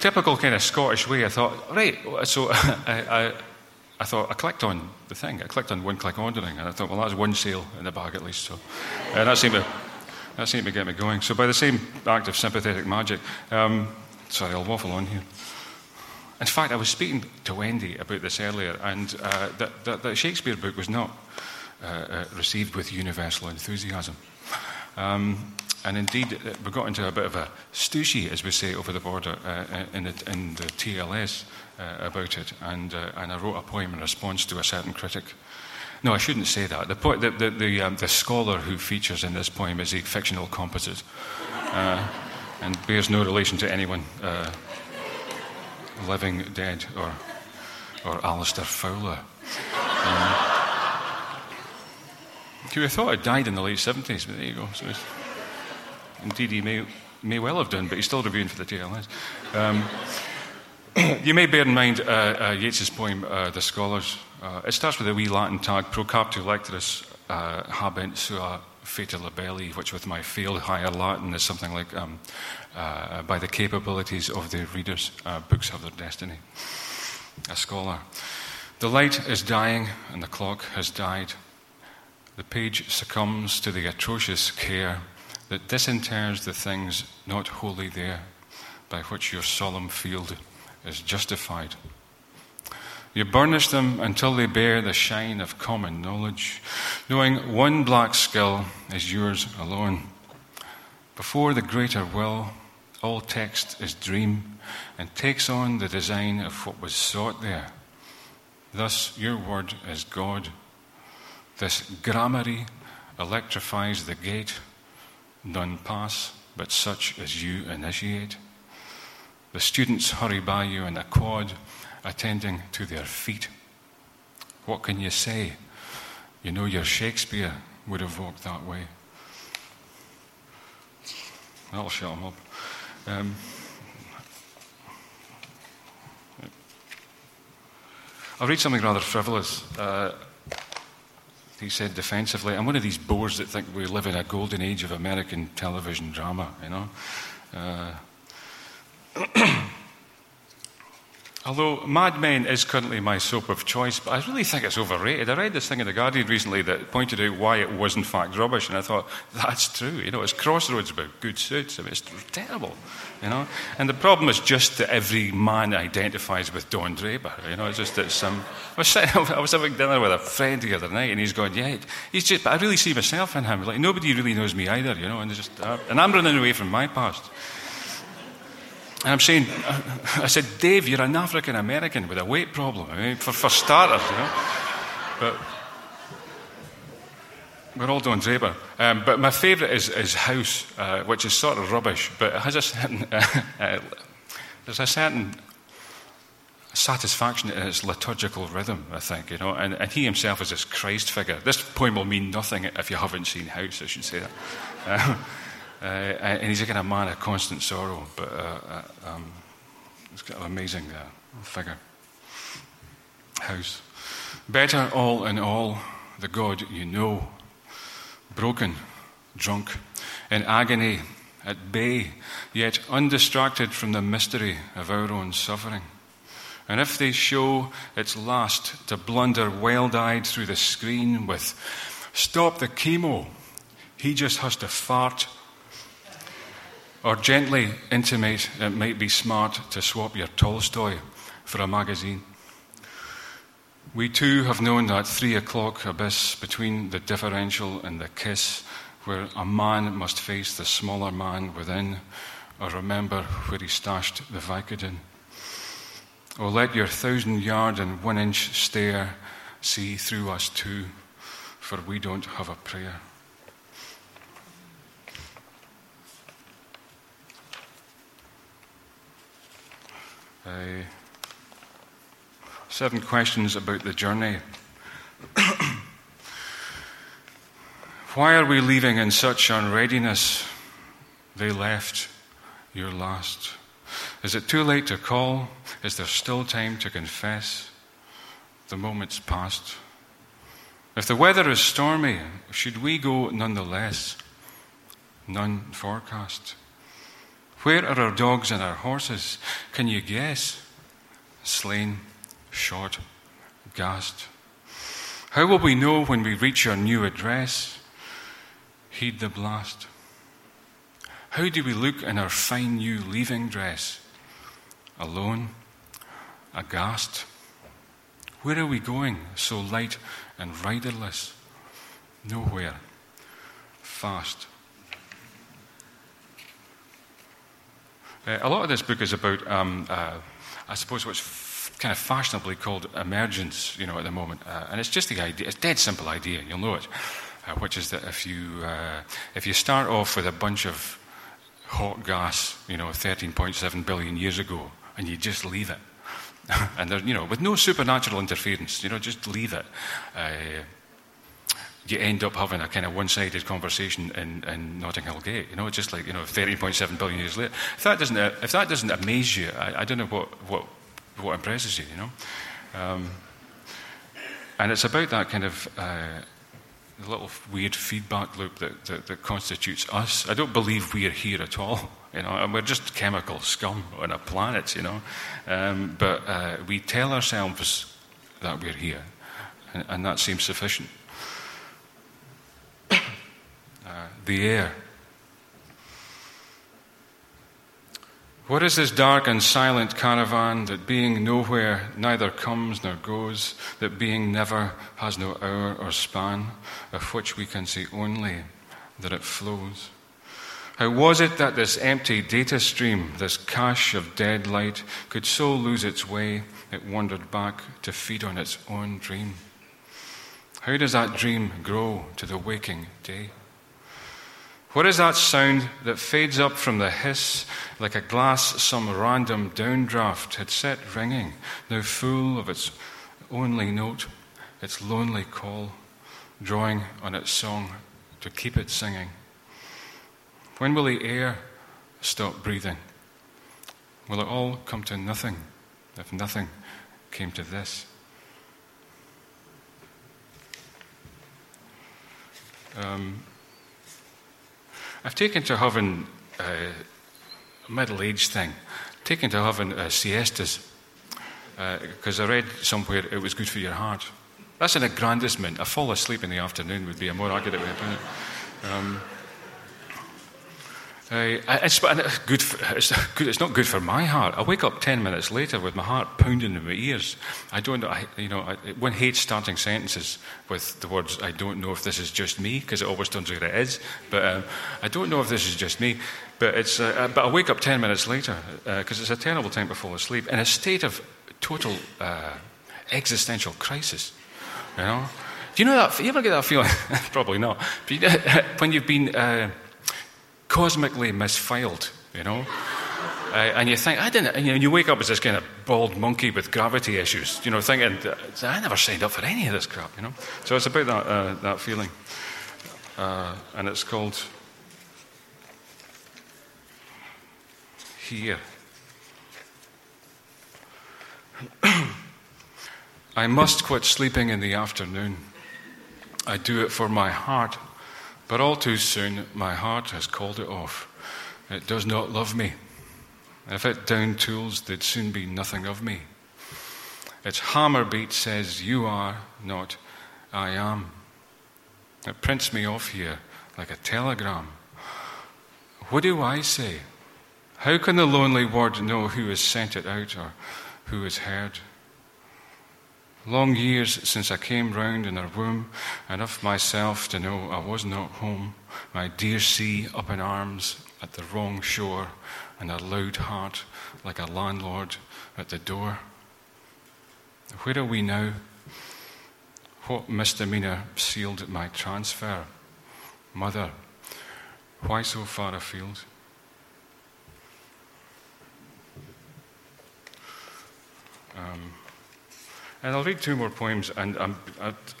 [0.00, 3.32] typical kind of Scottish way, I thought, right, so I, I
[4.00, 5.42] I thought, I clicked on the thing.
[5.42, 7.92] I clicked on one click ordering, and I thought, well, that's one sale in the
[7.92, 8.44] bag at least.
[8.44, 8.58] So
[9.12, 9.66] uh, that seemed to
[10.36, 11.20] that seemed to get me going.
[11.20, 13.88] So, by the same act of sympathetic magic, um,
[14.30, 15.22] sorry, I'll waffle on here.
[16.40, 20.16] In fact, I was speaking to Wendy about this earlier, and uh, that, that, that,
[20.16, 21.10] Shakespeare book was not
[21.82, 24.16] uh, uh, received with universal enthusiasm.
[24.96, 28.74] Um, and indeed, uh, we got into a bit of a stooshy, as we say,
[28.74, 31.44] over the border uh, in, the, in, the, TLS
[31.78, 32.52] uh, about it.
[32.60, 35.24] And, and I wrote a poem in response to a certain critic
[36.02, 36.88] no, I shouldn't say that.
[36.88, 40.00] The, po- the, the, the, um, the, scholar who features in this poem is a
[40.00, 41.02] fictional composite
[41.72, 42.06] uh,
[42.62, 44.50] and bears no relation to anyone uh,
[46.08, 47.12] living, dead, or,
[48.06, 49.18] or Alastair Fowler.
[50.04, 50.34] Um,
[52.64, 54.68] would have thought I died in the late 70s, but there you go.
[54.74, 54.86] So
[56.22, 56.84] indeed, he may,
[57.22, 59.06] may well have done, but he's still reviewing for the TLS.
[59.54, 59.84] Um,
[61.24, 64.18] you may bear in mind uh, uh, Yeats's poem, uh, The Scholars.
[64.42, 69.18] Uh, it starts with a wee Latin tag, pro captu lectoris uh, habent sua fata
[69.18, 72.18] libelli, which with my failed higher Latin is something like um,
[72.74, 75.12] uh, by the capabilities of the readers,
[75.48, 76.38] books have their destiny.
[77.48, 77.98] A scholar.
[78.80, 81.34] The light is dying and the clock has died.
[82.36, 85.00] The page succumbs to the atrocious care
[85.48, 88.20] that disinters the things not wholly there,
[88.88, 90.36] by which your solemn field
[90.84, 91.74] is justified.
[93.12, 96.62] You burnish them until they bear the shine of common knowledge,
[97.08, 98.64] knowing one black skill
[98.94, 100.04] is yours alone.
[101.16, 102.50] Before the greater will,
[103.02, 104.58] all text is dream
[104.96, 107.72] and takes on the design of what was sought there.
[108.72, 110.50] Thus, your word is God.
[111.60, 112.66] This gramarye
[113.18, 114.54] electrifies the gate.
[115.44, 118.38] None pass, but such as you initiate.
[119.52, 121.52] The students hurry by you in a quad
[122.02, 123.48] attending to their feet.
[124.64, 125.52] What can you say?
[126.42, 127.52] You know, your Shakespeare
[127.86, 128.84] would have walked that way.
[131.72, 132.34] That'll shut him up.
[133.06, 133.34] Um,
[138.40, 139.62] I'll read something rather frivolous.
[139.78, 140.14] Uh,
[141.60, 144.62] he said defensively, I'm one of these bores that think we live in a golden
[144.62, 146.88] age of American television drama, you know.
[147.54, 147.92] Uh,
[151.46, 155.30] Although Mad Men is currently my soap of choice, but I really think it's overrated.
[155.30, 158.04] I read this thing in The Guardian recently that pointed out why it was in
[158.04, 159.88] fact rubbish, and I thought, that's true.
[159.88, 161.78] You know, it's crossroads about good suits.
[161.78, 162.74] I mean, it's terrible,
[163.22, 163.46] you know.
[163.78, 167.68] And the problem is just that every man identifies with Don Draper, you know.
[167.68, 168.44] It's just that some...
[168.76, 171.32] I was, sitting, I was having dinner with a friend the other night, and he's
[171.32, 171.78] going, yeah,
[172.12, 172.44] he's just...
[172.44, 173.64] But I really see myself in him.
[173.64, 176.52] Like, nobody really knows me either, you know, and, just, uh, and I'm running away
[176.52, 177.24] from my past.
[179.04, 179.46] And I'm saying,
[180.16, 182.88] I said, Dave, you're an African American with a weight problem.
[182.90, 184.30] I mean, for, for starters, you know.
[185.20, 185.36] But
[187.76, 188.54] we're all doing Draper.
[188.78, 192.40] Um, but my favourite is, is House, uh, which is sort of rubbish, but it
[192.40, 193.22] has a certain, uh,
[193.60, 193.80] uh,
[194.66, 195.34] there's a certain
[196.72, 199.54] satisfaction in its liturgical rhythm, I think, you know.
[199.54, 201.38] And, and, he himself is this Christ figure.
[201.42, 205.18] This poem will mean nothing if you haven't seen House, I should say that.
[205.82, 209.24] Uh, and he's a kind of man of constant sorrow, but uh, uh um,
[210.10, 211.76] he's got an amazing uh, figure.
[213.40, 213.80] House.
[214.48, 215.78] Better all in all,
[216.18, 217.28] the God you know,
[218.34, 218.74] broken,
[219.36, 219.70] drunk,
[220.30, 221.00] in agony,
[221.44, 222.08] at bay,
[222.52, 225.82] yet undistracted from the mystery of our own suffering.
[226.68, 231.58] And if they show its last to blunder wild eyed through the screen with,
[232.12, 233.26] Stop the chemo,
[233.96, 235.26] he just has to fart,
[237.02, 240.96] or gently intimate it might be smart to swap your Tolstoy
[241.44, 242.22] for a magazine.
[243.94, 248.62] We too have known that three o'clock abyss between the differential and the kiss,
[249.04, 251.96] where a man must face the smaller man within,
[252.60, 254.96] or remember where he stashed the Vicodin.
[256.38, 259.16] Or oh, let your thousand yard and one inch stare
[259.60, 260.84] see through us too,
[261.58, 263.00] for we don't have a prayer.
[270.46, 270.82] Uh,
[272.68, 274.38] seven questions about the journey.
[278.14, 280.46] Why are we leaving in such unreadiness?
[281.36, 282.08] They left,
[282.72, 283.50] you're last.
[284.22, 285.48] Is it too late to call?
[285.82, 287.70] Is there still time to confess?
[288.68, 289.76] The moment's past.
[290.96, 292.18] If the weather is stormy,
[292.50, 294.16] should we go nonetheless?
[295.28, 296.54] None forecast.
[297.62, 299.38] Where are our dogs and our horses?
[299.72, 300.62] Can you guess?
[301.44, 301.98] Slain,
[302.50, 302.98] shot,
[303.74, 304.24] gassed.
[305.30, 307.78] How will we know when we reach our new address?
[308.88, 309.86] Heed the blast.
[311.30, 314.00] How do we look in our fine new leaving dress?
[314.98, 315.50] Alone,
[316.54, 317.24] aghast.
[318.42, 319.98] Where are we going, so light
[320.38, 321.34] and riderless?
[322.24, 322.80] Nowhere.
[323.82, 324.46] Fast.
[328.26, 330.18] Uh, a lot of this book is about, um, uh,
[330.68, 334.42] I suppose, what's f- kind of fashionably called emergence, you know, at the moment.
[334.46, 336.86] Uh, and it's just the idea, it's a dead simple idea, and you'll know it,
[337.46, 339.00] uh, which is that if you, uh,
[339.34, 340.98] if you start off with a bunch of
[341.66, 345.78] hot gas, you know, 13.7 billion years ago, and you just leave it,
[346.78, 349.64] and there, you know, with no supernatural interference, you know, just leave it.
[351.86, 355.46] You end up having a kind of one-sided conversation in, in Notting Hill Gate.
[355.50, 357.52] You know, it's just like you know, 13.7 billion years later.
[357.76, 360.64] If that doesn't, if that doesn't amaze you, I, I don't know what, what,
[361.20, 361.86] what impresses you.
[361.90, 362.10] You know,
[362.74, 363.10] um,
[364.58, 366.20] and it's about that kind of uh,
[367.08, 370.28] little weird feedback loop that, that, that, constitutes us.
[370.28, 371.90] I don't believe we are here at all.
[372.12, 374.74] You know, and we're just chemical scum on a planet.
[374.74, 375.00] You know,
[375.46, 377.96] um, but uh, we tell ourselves
[378.40, 379.04] that we're here,
[379.72, 380.88] and, and that seems sufficient
[384.30, 384.72] the air.
[388.46, 393.98] What is this dark and silent caravan that being nowhere neither comes nor goes, that
[393.98, 396.46] being never has no hour or span,
[396.92, 398.44] of which we can see only
[399.00, 399.90] that it flows?
[400.76, 405.54] How was it that this empty data stream, this cache of dead light, could so
[405.54, 409.34] lose its way it wandered back to feed on its own dream?
[410.60, 413.30] How does that dream grow to the waking day?
[414.72, 417.44] What is that sound that fades up from the hiss
[417.80, 421.32] like a glass some random downdraft had set ringing,
[421.68, 422.70] now full of its
[423.32, 424.06] only note,
[424.62, 425.72] its lonely call,
[426.40, 427.70] drawing on its song
[428.20, 429.08] to keep it singing?
[430.58, 431.38] When will the air
[432.00, 432.76] stop breathing?
[434.08, 435.36] Will it all come to nothing
[435.98, 436.48] if nothing
[437.10, 437.86] came to this?
[442.76, 443.24] Um,
[445.04, 446.06] I've taken to having
[446.38, 446.44] uh,
[447.68, 448.52] a middle age thing,
[449.04, 450.60] taken to having uh, siestas,
[451.56, 454.04] because uh, I read somewhere it was good for your heart.
[454.58, 455.58] That's an aggrandizement.
[455.58, 458.00] A fall asleep in the afternoon would be a more accurate way of putting it.
[458.72, 459.00] Um,
[461.10, 461.80] uh, it's,
[462.20, 464.34] good for, it's, good, it's not good for my heart.
[464.36, 467.16] I wake up 10 minutes later with my heart pounding in my ears.
[467.50, 471.60] I don't I, you know, I, one hates starting sentences with the words, I don't
[471.60, 473.80] know if this is just me, because it always turns out it is.
[474.08, 474.44] But um,
[474.82, 475.96] I don't know if this is just me.
[476.38, 479.16] But, it's, uh, uh but I wake up 10 minutes later, because uh, it's a
[479.16, 481.00] terrible time to fall asleep, in a state of
[481.40, 482.34] total uh,
[482.92, 484.12] existential crisis.
[484.78, 485.04] You know?
[485.56, 485.98] Do you know that?
[485.98, 486.68] You ever get that feeling?
[487.12, 487.58] Probably not.
[487.88, 489.12] But when you've been
[490.50, 492.44] cosmically misfiled, you know?
[493.30, 495.44] Uh, and you think, I didn't, you, know, you wake up as this kind of
[495.64, 497.96] bald monkey with gravity issues, you know, thinking,
[498.42, 500.12] I never signed up for any of this crap, you know?
[500.44, 501.90] So it's about that, uh, that feeling.
[502.98, 504.20] Uh, and it's called
[508.08, 508.38] here.
[513.16, 515.18] I must quit sleeping in the afternoon.
[516.26, 517.56] I do it for my heart,
[518.30, 520.86] but all too soon my heart has called it off.
[521.50, 522.52] It does not love me.
[523.48, 526.02] If it down tools, there'd soon be nothing of me.
[527.24, 529.76] Its hammer beat says, You are, not
[530.32, 530.92] I am.
[532.06, 533.18] It prints me off here
[533.58, 534.46] like a telegram.
[535.88, 536.82] What do I say?
[537.56, 540.34] How can the lonely word know who has sent it out or
[540.84, 541.58] who has heard?
[543.26, 545.70] Long years since I came round in her womb,
[546.08, 548.54] and of myself to know I was not home,
[548.94, 552.08] my dear sea up in arms at the wrong shore,
[552.58, 553.64] and a loud heart
[554.04, 554.96] like a landlord
[555.36, 555.98] at the door.
[557.62, 558.32] Where are we now?
[559.82, 562.46] What misdemeanor sealed my transfer?
[563.34, 563.70] Mother,
[564.80, 566.04] why so far afield?
[571.36, 571.72] Um,
[572.82, 574.32] and I'll read two more poems, and i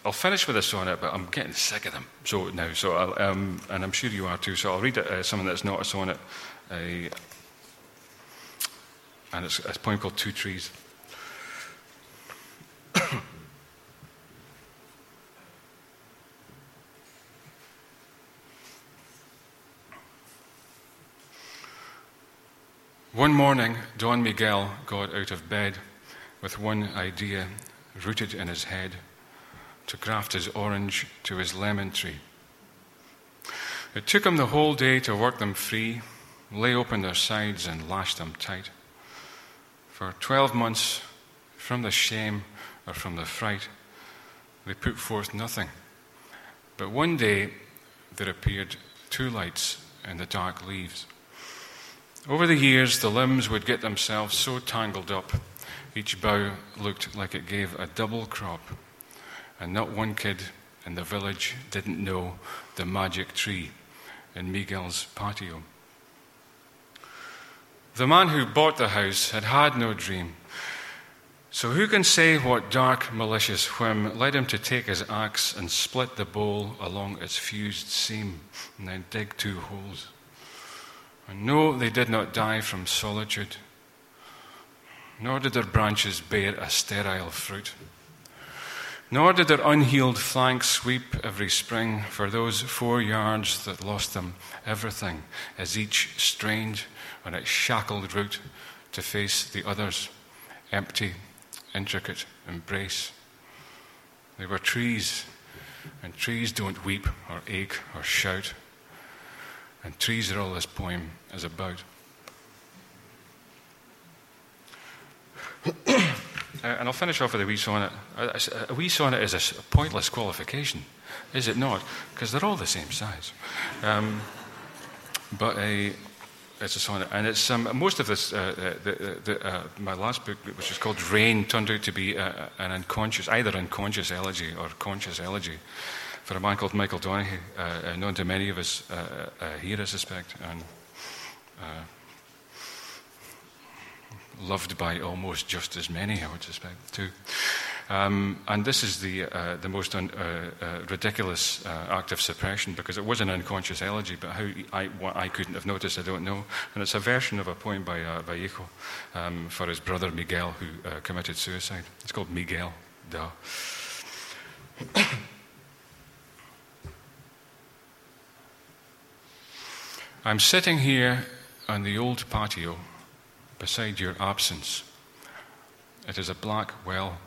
[0.04, 2.74] will finish with a sonnet, but I'm getting sick of them so now.
[2.74, 4.54] So, um, and I'm sure you are too.
[4.54, 6.18] So I'll read uh, something that's not a sonnet,
[6.70, 6.74] uh,
[9.32, 10.70] and it's, it's a poem called Two Trees.
[23.14, 25.78] One morning, Don Miguel got out of bed
[26.42, 27.46] with one idea
[28.06, 28.96] rooted in his head
[29.86, 32.16] to graft his orange to his lemon tree.
[33.94, 36.00] It took him the whole day to work them free,
[36.52, 38.70] lay open their sides, and lash them tight.
[39.88, 41.00] For twelve months,
[41.56, 42.44] from the shame
[42.86, 43.68] or from the fright,
[44.64, 45.68] they put forth nothing.
[46.76, 47.50] But one day
[48.16, 48.76] there appeared
[49.10, 51.06] two lights in the dark leaves.
[52.28, 55.32] Over the years, the limbs would get themselves so tangled up
[55.94, 58.60] each bough looked like it gave a double crop,
[59.58, 60.38] and not one kid
[60.86, 62.38] in the village didn't know
[62.76, 63.70] the magic tree
[64.34, 65.62] in Miguel's patio.
[67.96, 70.34] The man who bought the house had had no dream.
[71.50, 75.68] So, who can say what dark, malicious whim led him to take his axe and
[75.68, 78.40] split the bole along its fused seam
[78.78, 80.06] and then dig two holes?
[81.26, 83.56] And no, they did not die from solitude
[85.20, 87.72] nor did their branches bear a sterile fruit.
[89.10, 94.34] Nor did their unhealed flanks sweep every spring for those four yards that lost them
[94.64, 95.24] everything
[95.58, 96.82] as each strained
[97.24, 98.38] on its shackled route
[98.92, 100.08] to face the other's
[100.70, 101.12] empty,
[101.74, 103.10] intricate embrace.
[104.38, 105.24] They were trees,
[106.02, 108.54] and trees don't weep or ache or shout.
[109.82, 111.82] And trees are all this poem is about.
[116.62, 117.92] And I'll finish off with a wee sonnet.
[118.16, 120.84] A, wee sonnet is a pointless qualification,
[121.32, 121.82] is it not?
[122.14, 123.32] Because they're all the same size.
[123.82, 124.20] Um,
[125.38, 125.92] but a,
[126.60, 128.32] it's a sonnet, and it's um, most of this.
[128.32, 131.92] Uh, uh the, the, uh, my last book, which is called Rain, turned out to
[131.92, 135.58] be uh, an unconscious, either unconscious elegy or conscious elegy,
[136.24, 138.82] for a man called Michael Donaghy, uh, known to many of us
[139.62, 140.62] here, I suspect, and
[144.40, 147.08] loved by almost just as many, I would suspect, too.
[147.90, 152.20] Um, and this is the, uh, the most un, uh, uh, ridiculous uh, act of
[152.20, 156.02] suppression because it was an unconscious elegy, but how I, I couldn't have noticed, I
[156.02, 156.44] don't know.
[156.74, 158.70] And it's a version of a poem by uh, Vallejo
[159.14, 161.82] um, for his brother Miguel, who uh, committed suicide.
[162.02, 162.72] It's called Miguel.
[163.10, 163.30] Duh.
[170.24, 171.24] I'm sitting here
[171.68, 172.76] on the old patio
[173.60, 174.82] beside your absence.
[176.08, 177.18] It is a black well.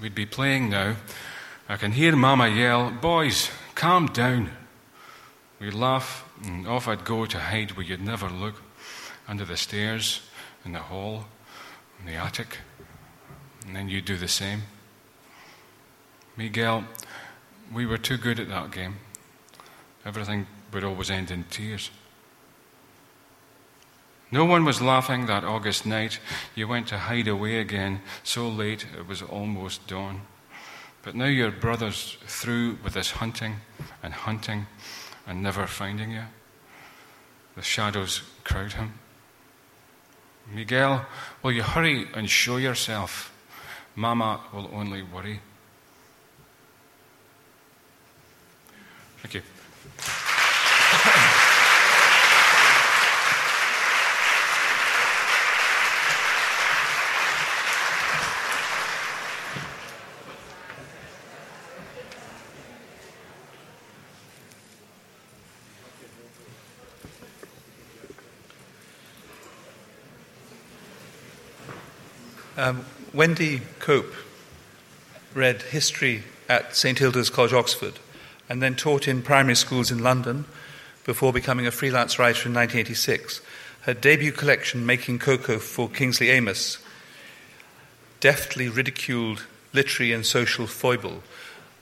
[0.00, 0.96] We'd be playing now.
[1.68, 4.50] I can hear Mama yell, Boys, calm down.
[5.60, 8.62] We'd laugh, and off I'd go to hide where you'd never look
[9.28, 10.22] under the stairs,
[10.64, 11.26] in the hall,
[12.00, 12.58] in the attic.
[13.66, 14.62] And then you'd do the same.
[16.36, 16.84] Miguel,
[17.72, 18.96] we were too good at that game.
[20.06, 21.90] Everything would always end in tears.
[24.30, 26.20] No one was laughing that August night.
[26.54, 30.22] You went to hide away again so late it was almost dawn.
[31.02, 33.56] But now your brother's through with this hunting
[34.02, 34.66] and hunting
[35.26, 36.24] and never finding you.
[37.56, 38.94] The shadows crowd him.
[40.52, 41.06] Miguel,
[41.42, 43.32] will you hurry and show yourself?
[43.96, 45.40] Mama will only worry.
[49.22, 49.42] Thank you.
[72.68, 74.12] Um, Wendy Cope
[75.32, 77.94] read history at St Hilda's College, Oxford,
[78.46, 80.44] and then taught in primary schools in London
[81.06, 83.40] before becoming a freelance writer in 1986.
[83.82, 86.76] Her debut collection, Making Cocoa for Kingsley Amis,
[88.20, 91.22] deftly ridiculed literary and social foible,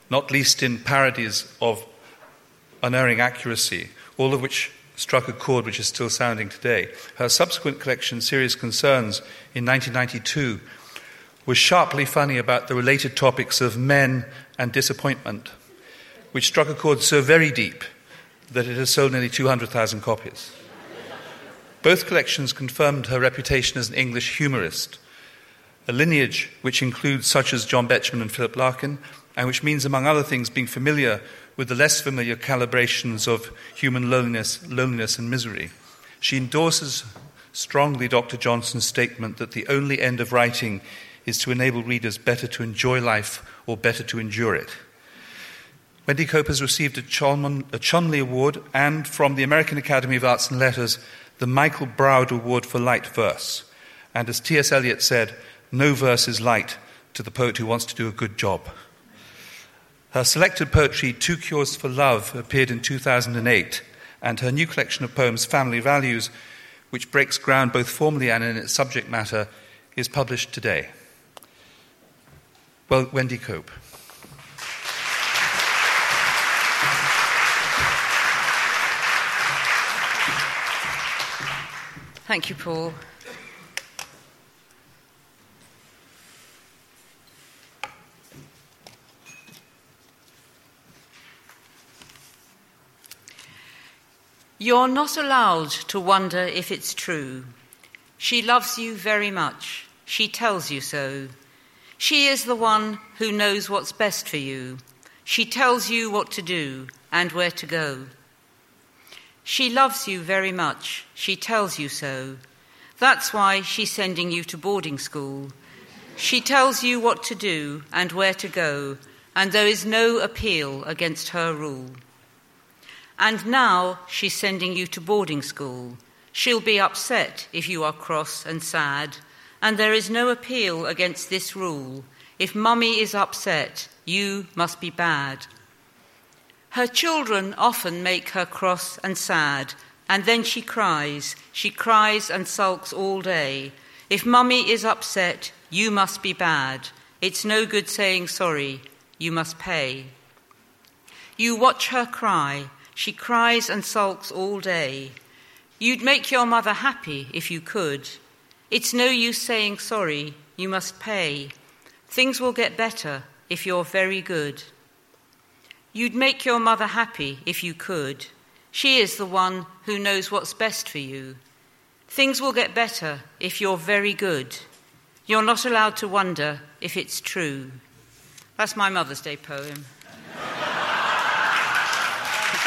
[0.09, 1.85] not least in parodies of
[2.81, 6.89] unerring accuracy, all of which struck a chord which is still sounding today.
[7.15, 9.19] Her subsequent collection, Serious Concerns,
[9.53, 10.59] in 1992,
[11.47, 14.25] was sharply funny about the related topics of men
[14.59, 15.49] and disappointment,
[16.33, 17.83] which struck a chord so very deep
[18.51, 20.51] that it has sold nearly 200,000 copies.
[21.81, 24.99] Both collections confirmed her reputation as an English humorist,
[25.87, 28.97] a lineage which includes such as John Betjeman and Philip Larkin,
[29.37, 31.21] and which means, among other things, being familiar
[31.55, 35.69] with the less familiar calibrations of human loneliness, loneliness and misery.
[36.19, 37.05] She endorses
[37.53, 38.35] strongly Dr.
[38.35, 40.81] Johnson's statement that the only end of writing
[41.27, 44.69] is to enable readers better to enjoy life or better to endure it.
[46.07, 50.23] Wendy Cope has received a, Cholmon, a Cholmondeley Award and from the American Academy of
[50.23, 50.97] Arts and Letters
[51.39, 53.63] the Michael Braude Award for Light Verse.
[54.15, 54.71] And as T.S.
[54.71, 55.35] Eliot said,
[55.71, 56.77] no verse is light
[57.13, 58.61] to the poet who wants to do a good job.
[60.11, 63.83] Her selected poetry, Two Cures for Love, appeared in 2008,
[64.21, 66.29] and her new collection of poems, Family Values,
[66.89, 69.47] which breaks ground both formally and in its subject matter,
[69.95, 70.89] is published today.
[72.89, 73.69] Well, Wendy Cope.
[82.27, 82.93] Thank you, Paul.
[94.59, 97.45] You're not allowed to wonder if it's true.
[98.17, 99.87] She loves you very much.
[100.05, 101.27] She tells you so.
[101.97, 104.77] She is the one who knows what's best for you.
[105.23, 108.05] She tells you what to do and where to go.
[109.43, 111.05] She loves you very much.
[111.13, 112.37] She tells you so.
[112.99, 115.49] That's why she's sending you to boarding school.
[116.17, 118.97] She tells you what to do and where to go,
[119.35, 121.91] and there is no appeal against her rule.
[123.19, 125.97] And now she's sending you to boarding school.
[126.31, 129.17] She'll be upset if you are cross and sad,
[129.61, 132.03] and there is no appeal against this rule.
[132.39, 135.47] If mummy is upset, you must be bad.
[136.71, 139.73] Her children often make her cross and sad,
[140.07, 141.35] and then she cries.
[141.51, 143.71] She cries and sulks all day.
[144.09, 146.89] If mummy is upset, you must be bad.
[147.19, 148.81] It's no good saying sorry,
[149.17, 150.05] you must pay.
[151.35, 155.11] You watch her cry, she cries and sulks all day.
[155.79, 158.09] You'd make your mother happy if you could.
[158.69, 161.49] It's no use saying sorry, you must pay.
[162.07, 164.63] Things will get better if you're very good.
[165.93, 168.27] You'd make your mother happy if you could.
[168.71, 171.37] She is the one who knows what's best for you.
[172.07, 174.57] Things will get better if you're very good.
[175.25, 177.71] You're not allowed to wonder if it's true.
[178.57, 179.85] That's my Mother's Day poem.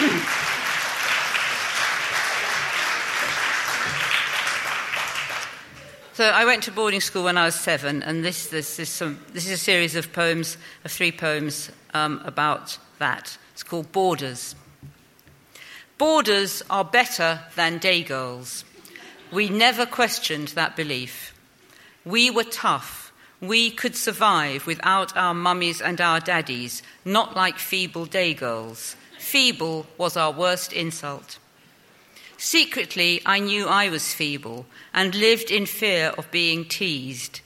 [6.21, 9.25] so I went to boarding school when I was seven, and this, this, is, some,
[9.33, 13.39] this is a series of poems, of three poems um, about that.
[13.55, 14.55] It's called Boarders.
[15.97, 18.67] Boarders are better than day girls.
[19.33, 21.35] We never questioned that belief.
[22.05, 23.15] We were tough.
[23.41, 28.95] We could survive without our mummies and our daddies, not like feeble day girls.
[29.19, 31.39] Feeble was our worst insult.
[32.43, 34.65] Secretly, I knew I was feeble
[34.95, 37.43] and lived in fear of being teased.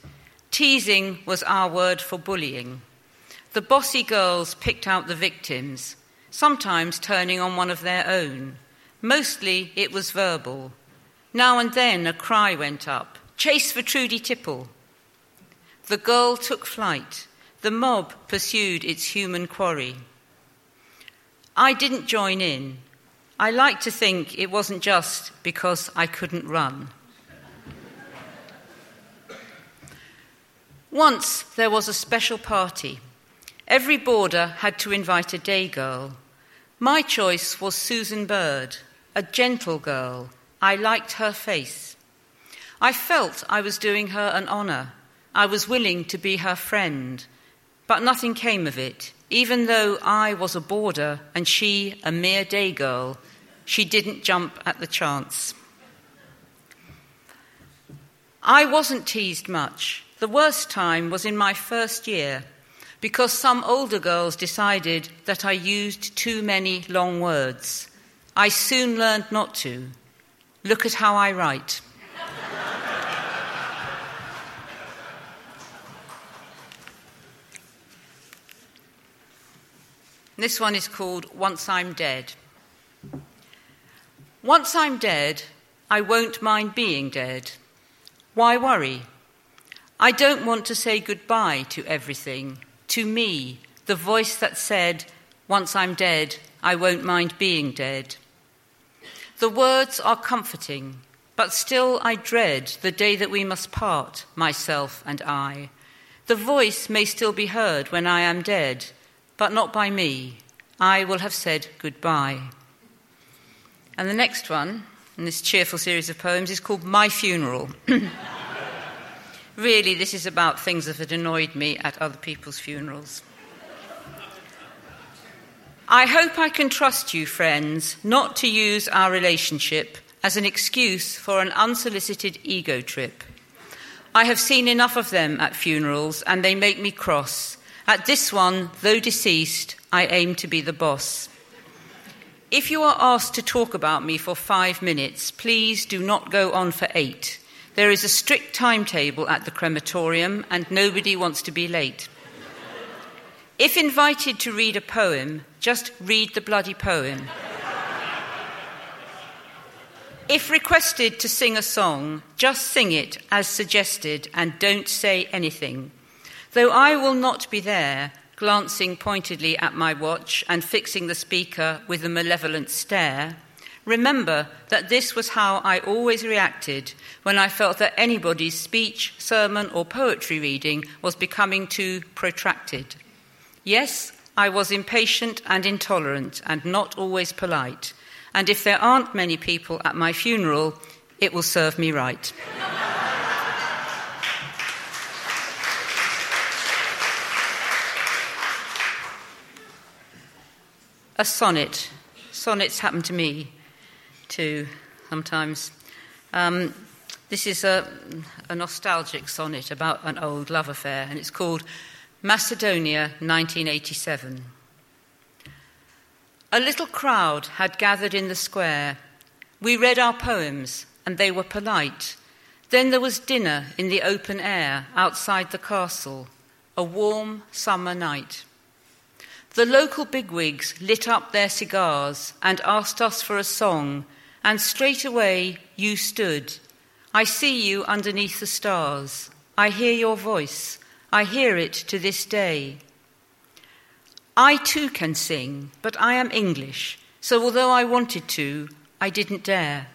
[0.53, 2.81] Teasing was our word for bullying.
[3.55, 5.97] The bossy girls picked out the victims,
[6.31, 8.57] sometimes turning on one of their own.
[9.03, 10.71] Mostly it was verbal.
[11.33, 14.69] Now and then a cry went up Chase for Trudy Tipple.
[15.89, 17.27] The girl took flight.
[17.63, 19.97] The mob pursued its human quarry.
[21.57, 22.79] I didn't join in.
[23.39, 26.89] I like to think it wasn't just because I couldn't run.
[30.93, 33.01] Once there was a special party.
[33.67, 36.13] Every boarder had to invite a day girl.
[36.79, 38.77] My choice was Susan Bird,
[39.17, 40.31] a gentle girl.
[40.63, 41.97] I liked her face.
[42.81, 44.93] I felt I was doing her an honour.
[45.35, 47.25] I was willing to be her friend.
[47.87, 49.14] But nothing came of it.
[49.31, 53.19] Even though I was a boarder and she a mere day girl,
[53.65, 55.55] she didn't jump at the chance.
[58.43, 60.05] I wasn't teased much.
[60.19, 62.45] The worst time was in my first year
[63.01, 67.89] because some older girls decided that I used too many long words.
[68.37, 69.89] I soon learned not to.
[70.63, 71.81] Look at how I write.
[80.37, 82.33] This one is called Once I'm Dead.
[84.43, 85.43] Once I'm dead,
[85.91, 87.53] I won't mind being dead.
[88.35, 89.03] Why worry?
[89.99, 92.59] I don't want to say goodbye to everything,
[92.89, 95.05] to me, the voice that said,
[95.47, 98.17] Once I'm dead, I won't mind being dead.
[99.39, 101.01] The words are comforting,
[101.37, 105.71] but still I dread the day that we must part, myself and I.
[106.27, 108.87] The voice may still be heard when I am dead,
[109.37, 110.39] but not by me.
[110.81, 112.41] I will have said goodbye.
[113.97, 114.85] And the next one
[115.17, 117.69] in this cheerful series of poems is called My Funeral.
[119.57, 123.23] really, this is about things that had annoyed me at other people's funerals.
[125.87, 131.15] I hope I can trust you, friends, not to use our relationship as an excuse
[131.15, 133.23] for an unsolicited ego trip.
[134.15, 137.59] I have seen enough of them at funerals, and they make me cross.
[137.87, 141.29] At this one, though deceased, I aim to be the boss.
[142.51, 146.53] If you are asked to talk about me for five minutes, please do not go
[146.53, 147.39] on for eight.
[147.75, 152.09] There is a strict timetable at the crematorium, and nobody wants to be late.
[153.59, 157.29] If invited to read a poem, just read the bloody poem.
[160.29, 165.91] If requested to sing a song, just sing it as suggested and don't say anything.
[166.55, 171.81] Though I will not be there, glancing pointedly at my watch and fixing the speaker
[171.89, 173.37] with a malevolent stare,
[173.85, 176.95] remember that this was how I always reacted
[177.25, 182.95] when I felt that anybody's speech, sermon, or poetry reading was becoming too protracted.
[183.65, 187.95] Yes, I was impatient and intolerant and not always polite,
[188.33, 190.75] and if there aren't many people at my funeral,
[191.19, 192.33] it will serve me right.
[201.17, 201.91] A sonnet.
[202.33, 203.53] Sonnets happen to me
[204.29, 204.67] too
[205.09, 205.71] sometimes.
[206.33, 206.75] Um,
[207.29, 207.89] this is a,
[208.49, 211.63] a nostalgic sonnet about an old love affair, and it's called
[212.23, 214.45] Macedonia 1987.
[216.53, 218.99] A little crowd had gathered in the square.
[219.61, 222.17] We read our poems, and they were polite.
[222.71, 226.29] Then there was dinner in the open air outside the castle,
[226.77, 228.45] a warm summer night.
[229.55, 234.05] The local bigwigs lit up their cigars and asked us for a song,
[234.43, 236.59] and straight away you stood.
[237.15, 239.31] I see you underneath the stars.
[239.57, 240.81] I hear your voice.
[241.13, 242.79] I hear it to this day.
[244.37, 248.69] I too can sing, but I am English, so although I wanted to,
[249.01, 249.87] I didn't dare.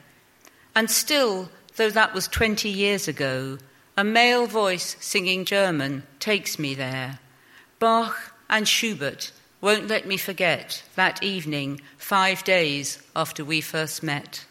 [0.74, 3.58] And still, though that was 20 years ago,
[3.98, 7.20] a male voice singing German takes me there.
[7.80, 14.46] Bach and Schubert won't let me forget that evening, five days after we first met.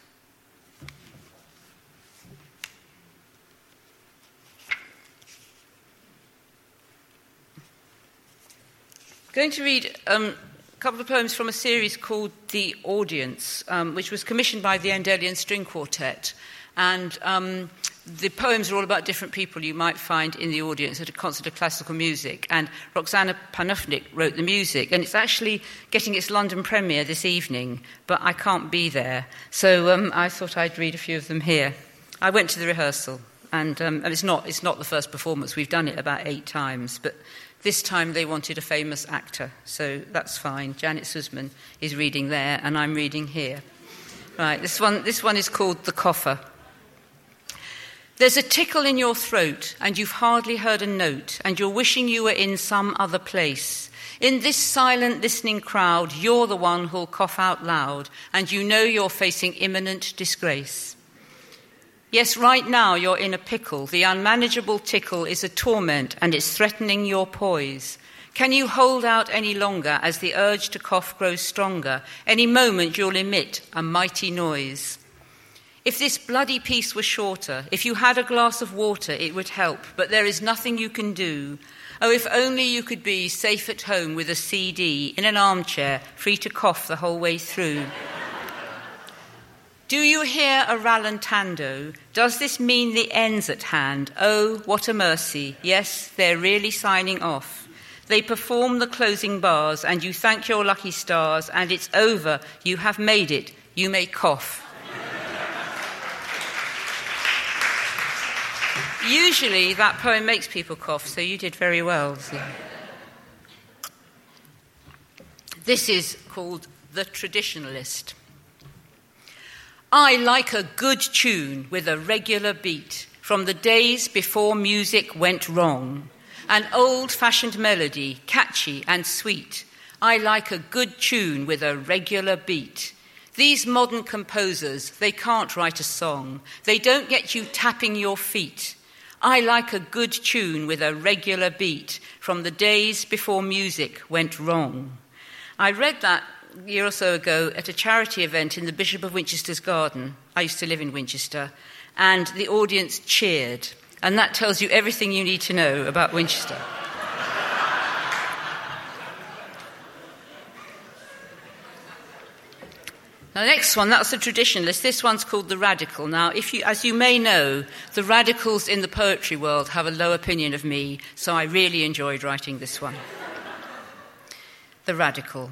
[9.27, 13.63] I'm going to read um, a couple of poems from a series called The Audience,
[13.67, 16.33] um, which was commissioned by the Endellion String Quartet.
[16.75, 17.69] And um,
[18.17, 21.13] the poems are all about different people you might find in the audience at a
[21.13, 22.47] concert of classical music.
[22.49, 24.91] And Roxana Panufnik wrote the music.
[24.91, 29.27] And it's actually getting its London premiere this evening, but I can't be there.
[29.51, 31.73] So um, I thought I'd read a few of them here.
[32.21, 33.21] I went to the rehearsal.
[33.51, 35.55] And, um, and it's, not, it's not the first performance.
[35.55, 36.99] We've done it about eight times.
[37.01, 37.15] But
[37.63, 39.51] this time they wanted a famous actor.
[39.65, 40.75] So that's fine.
[40.75, 41.51] Janet Suzman
[41.81, 43.61] is reading there, and I'm reading here.
[44.37, 46.39] Right, this one, this one is called The Cougher.
[48.19, 52.09] There's a tickle in your throat, and you've hardly heard a note, and you're wishing
[52.09, 53.89] you were in some other place.
[54.19, 58.83] In this silent listening crowd, you're the one who'll cough out loud, and you know
[58.83, 60.97] you're facing imminent disgrace.
[62.11, 63.85] Yes, right now you're in a pickle.
[63.85, 67.97] The unmanageable tickle is a torment, and it's threatening your poise.
[68.33, 72.01] Can you hold out any longer as the urge to cough grows stronger?
[72.27, 74.98] Any moment you'll emit a mighty noise.
[75.85, 79.49] If this bloody piece were shorter, if you had a glass of water, it would
[79.49, 81.57] help, but there is nothing you can do.
[82.01, 86.01] Oh, if only you could be safe at home with a CD, in an armchair,
[86.15, 87.85] free to cough the whole way through.
[89.87, 91.95] Do you hear a rallentando?
[92.13, 94.11] Does this mean the end's at hand?
[94.19, 95.57] Oh, what a mercy.
[95.63, 97.67] Yes, they're really signing off.
[98.07, 102.39] They perform the closing bars, and you thank your lucky stars, and it's over.
[102.63, 103.51] You have made it.
[103.75, 104.68] You may cough.
[109.07, 112.15] Usually that poem makes people cough, so you did very well.
[112.17, 112.41] So.
[115.63, 118.13] This is called The Traditionalist.
[119.91, 125.47] I like a good tune with a regular beat from the days before music went
[125.47, 126.09] wrong.
[126.49, 129.65] An old fashioned melody, catchy and sweet.
[130.01, 132.93] I like a good tune with a regular beat.
[133.35, 136.41] These modern composers, they can't write a song.
[136.65, 138.75] They don't get you tapping your feet.
[139.21, 144.39] I like a good tune with a regular beat from the days before music went
[144.39, 144.97] wrong.
[145.57, 146.23] I read that
[146.57, 150.15] a year or so ago at a charity event in the Bishop of Winchester's garden.
[150.37, 151.51] I used to live in Winchester,
[151.97, 153.67] and the audience cheered.
[154.01, 156.55] And that tells you everything you need to know about Winchester.
[163.39, 164.81] Now, the next one, that's the traditionalist.
[164.81, 166.07] This one's called the radical.
[166.07, 167.63] Now, if you, as you may know,
[167.93, 171.85] the radicals in the poetry world have a low opinion of me, so I really
[171.85, 172.95] enjoyed writing this one.
[174.85, 175.51] the radical.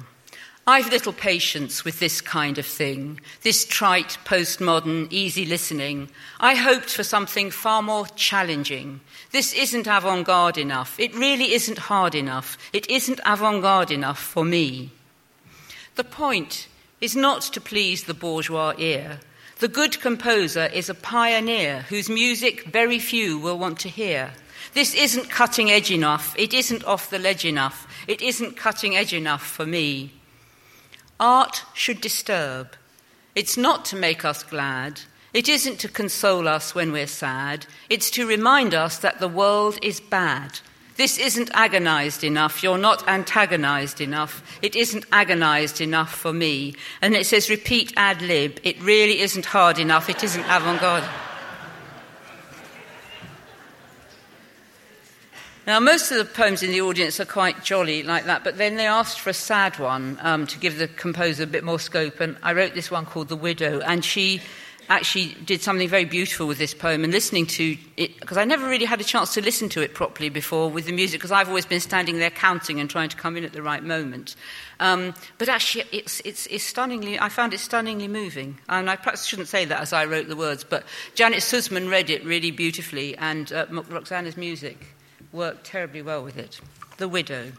[0.66, 6.10] I've little patience with this kind of thing, this trite, postmodern, easy listening.
[6.38, 9.00] I hoped for something far more challenging.
[9.32, 11.00] This isn't avant garde enough.
[11.00, 12.58] It really isn't hard enough.
[12.74, 14.90] It isn't avant garde enough for me.
[15.94, 16.68] The point
[17.00, 19.20] is not to please the bourgeois ear.
[19.58, 24.32] The good composer is a pioneer whose music very few will want to hear.
[24.74, 26.34] This isn't cutting edge enough.
[26.38, 27.86] It isn't off the ledge enough.
[28.06, 30.12] It isn't cutting edge enough for me.
[31.18, 32.74] Art should disturb.
[33.34, 35.00] It's not to make us glad.
[35.32, 37.66] It isn't to console us when we're sad.
[37.90, 40.60] It's to remind us that the world is bad.
[40.98, 42.60] This isn't agonized enough.
[42.60, 44.42] You're not antagonized enough.
[44.62, 46.74] It isn't agonized enough for me.
[47.00, 48.58] And it says repeat ad lib.
[48.64, 50.10] It really isn't hard enough.
[50.10, 51.04] It isn't avant garde.
[55.68, 58.74] Now, most of the poems in the audience are quite jolly like that, but then
[58.74, 62.18] they asked for a sad one um, to give the composer a bit more scope,
[62.20, 64.40] and I wrote this one called The Widow, and she
[64.88, 68.66] actually did something very beautiful with this poem and listening to it because I never
[68.66, 71.48] really had a chance to listen to it properly before with the music because I've
[71.48, 74.34] always been standing there counting and trying to come in at the right moment.
[74.80, 78.58] Um, but actually, it's, it's, it's, stunningly, I found it stunningly moving.
[78.68, 80.84] And I perhaps shouldn't say that as I wrote the words, but
[81.14, 84.94] Janet Suzman read it really beautifully and uh, Roxana's music
[85.32, 86.60] worked terribly well with it.
[86.96, 87.52] The Widow.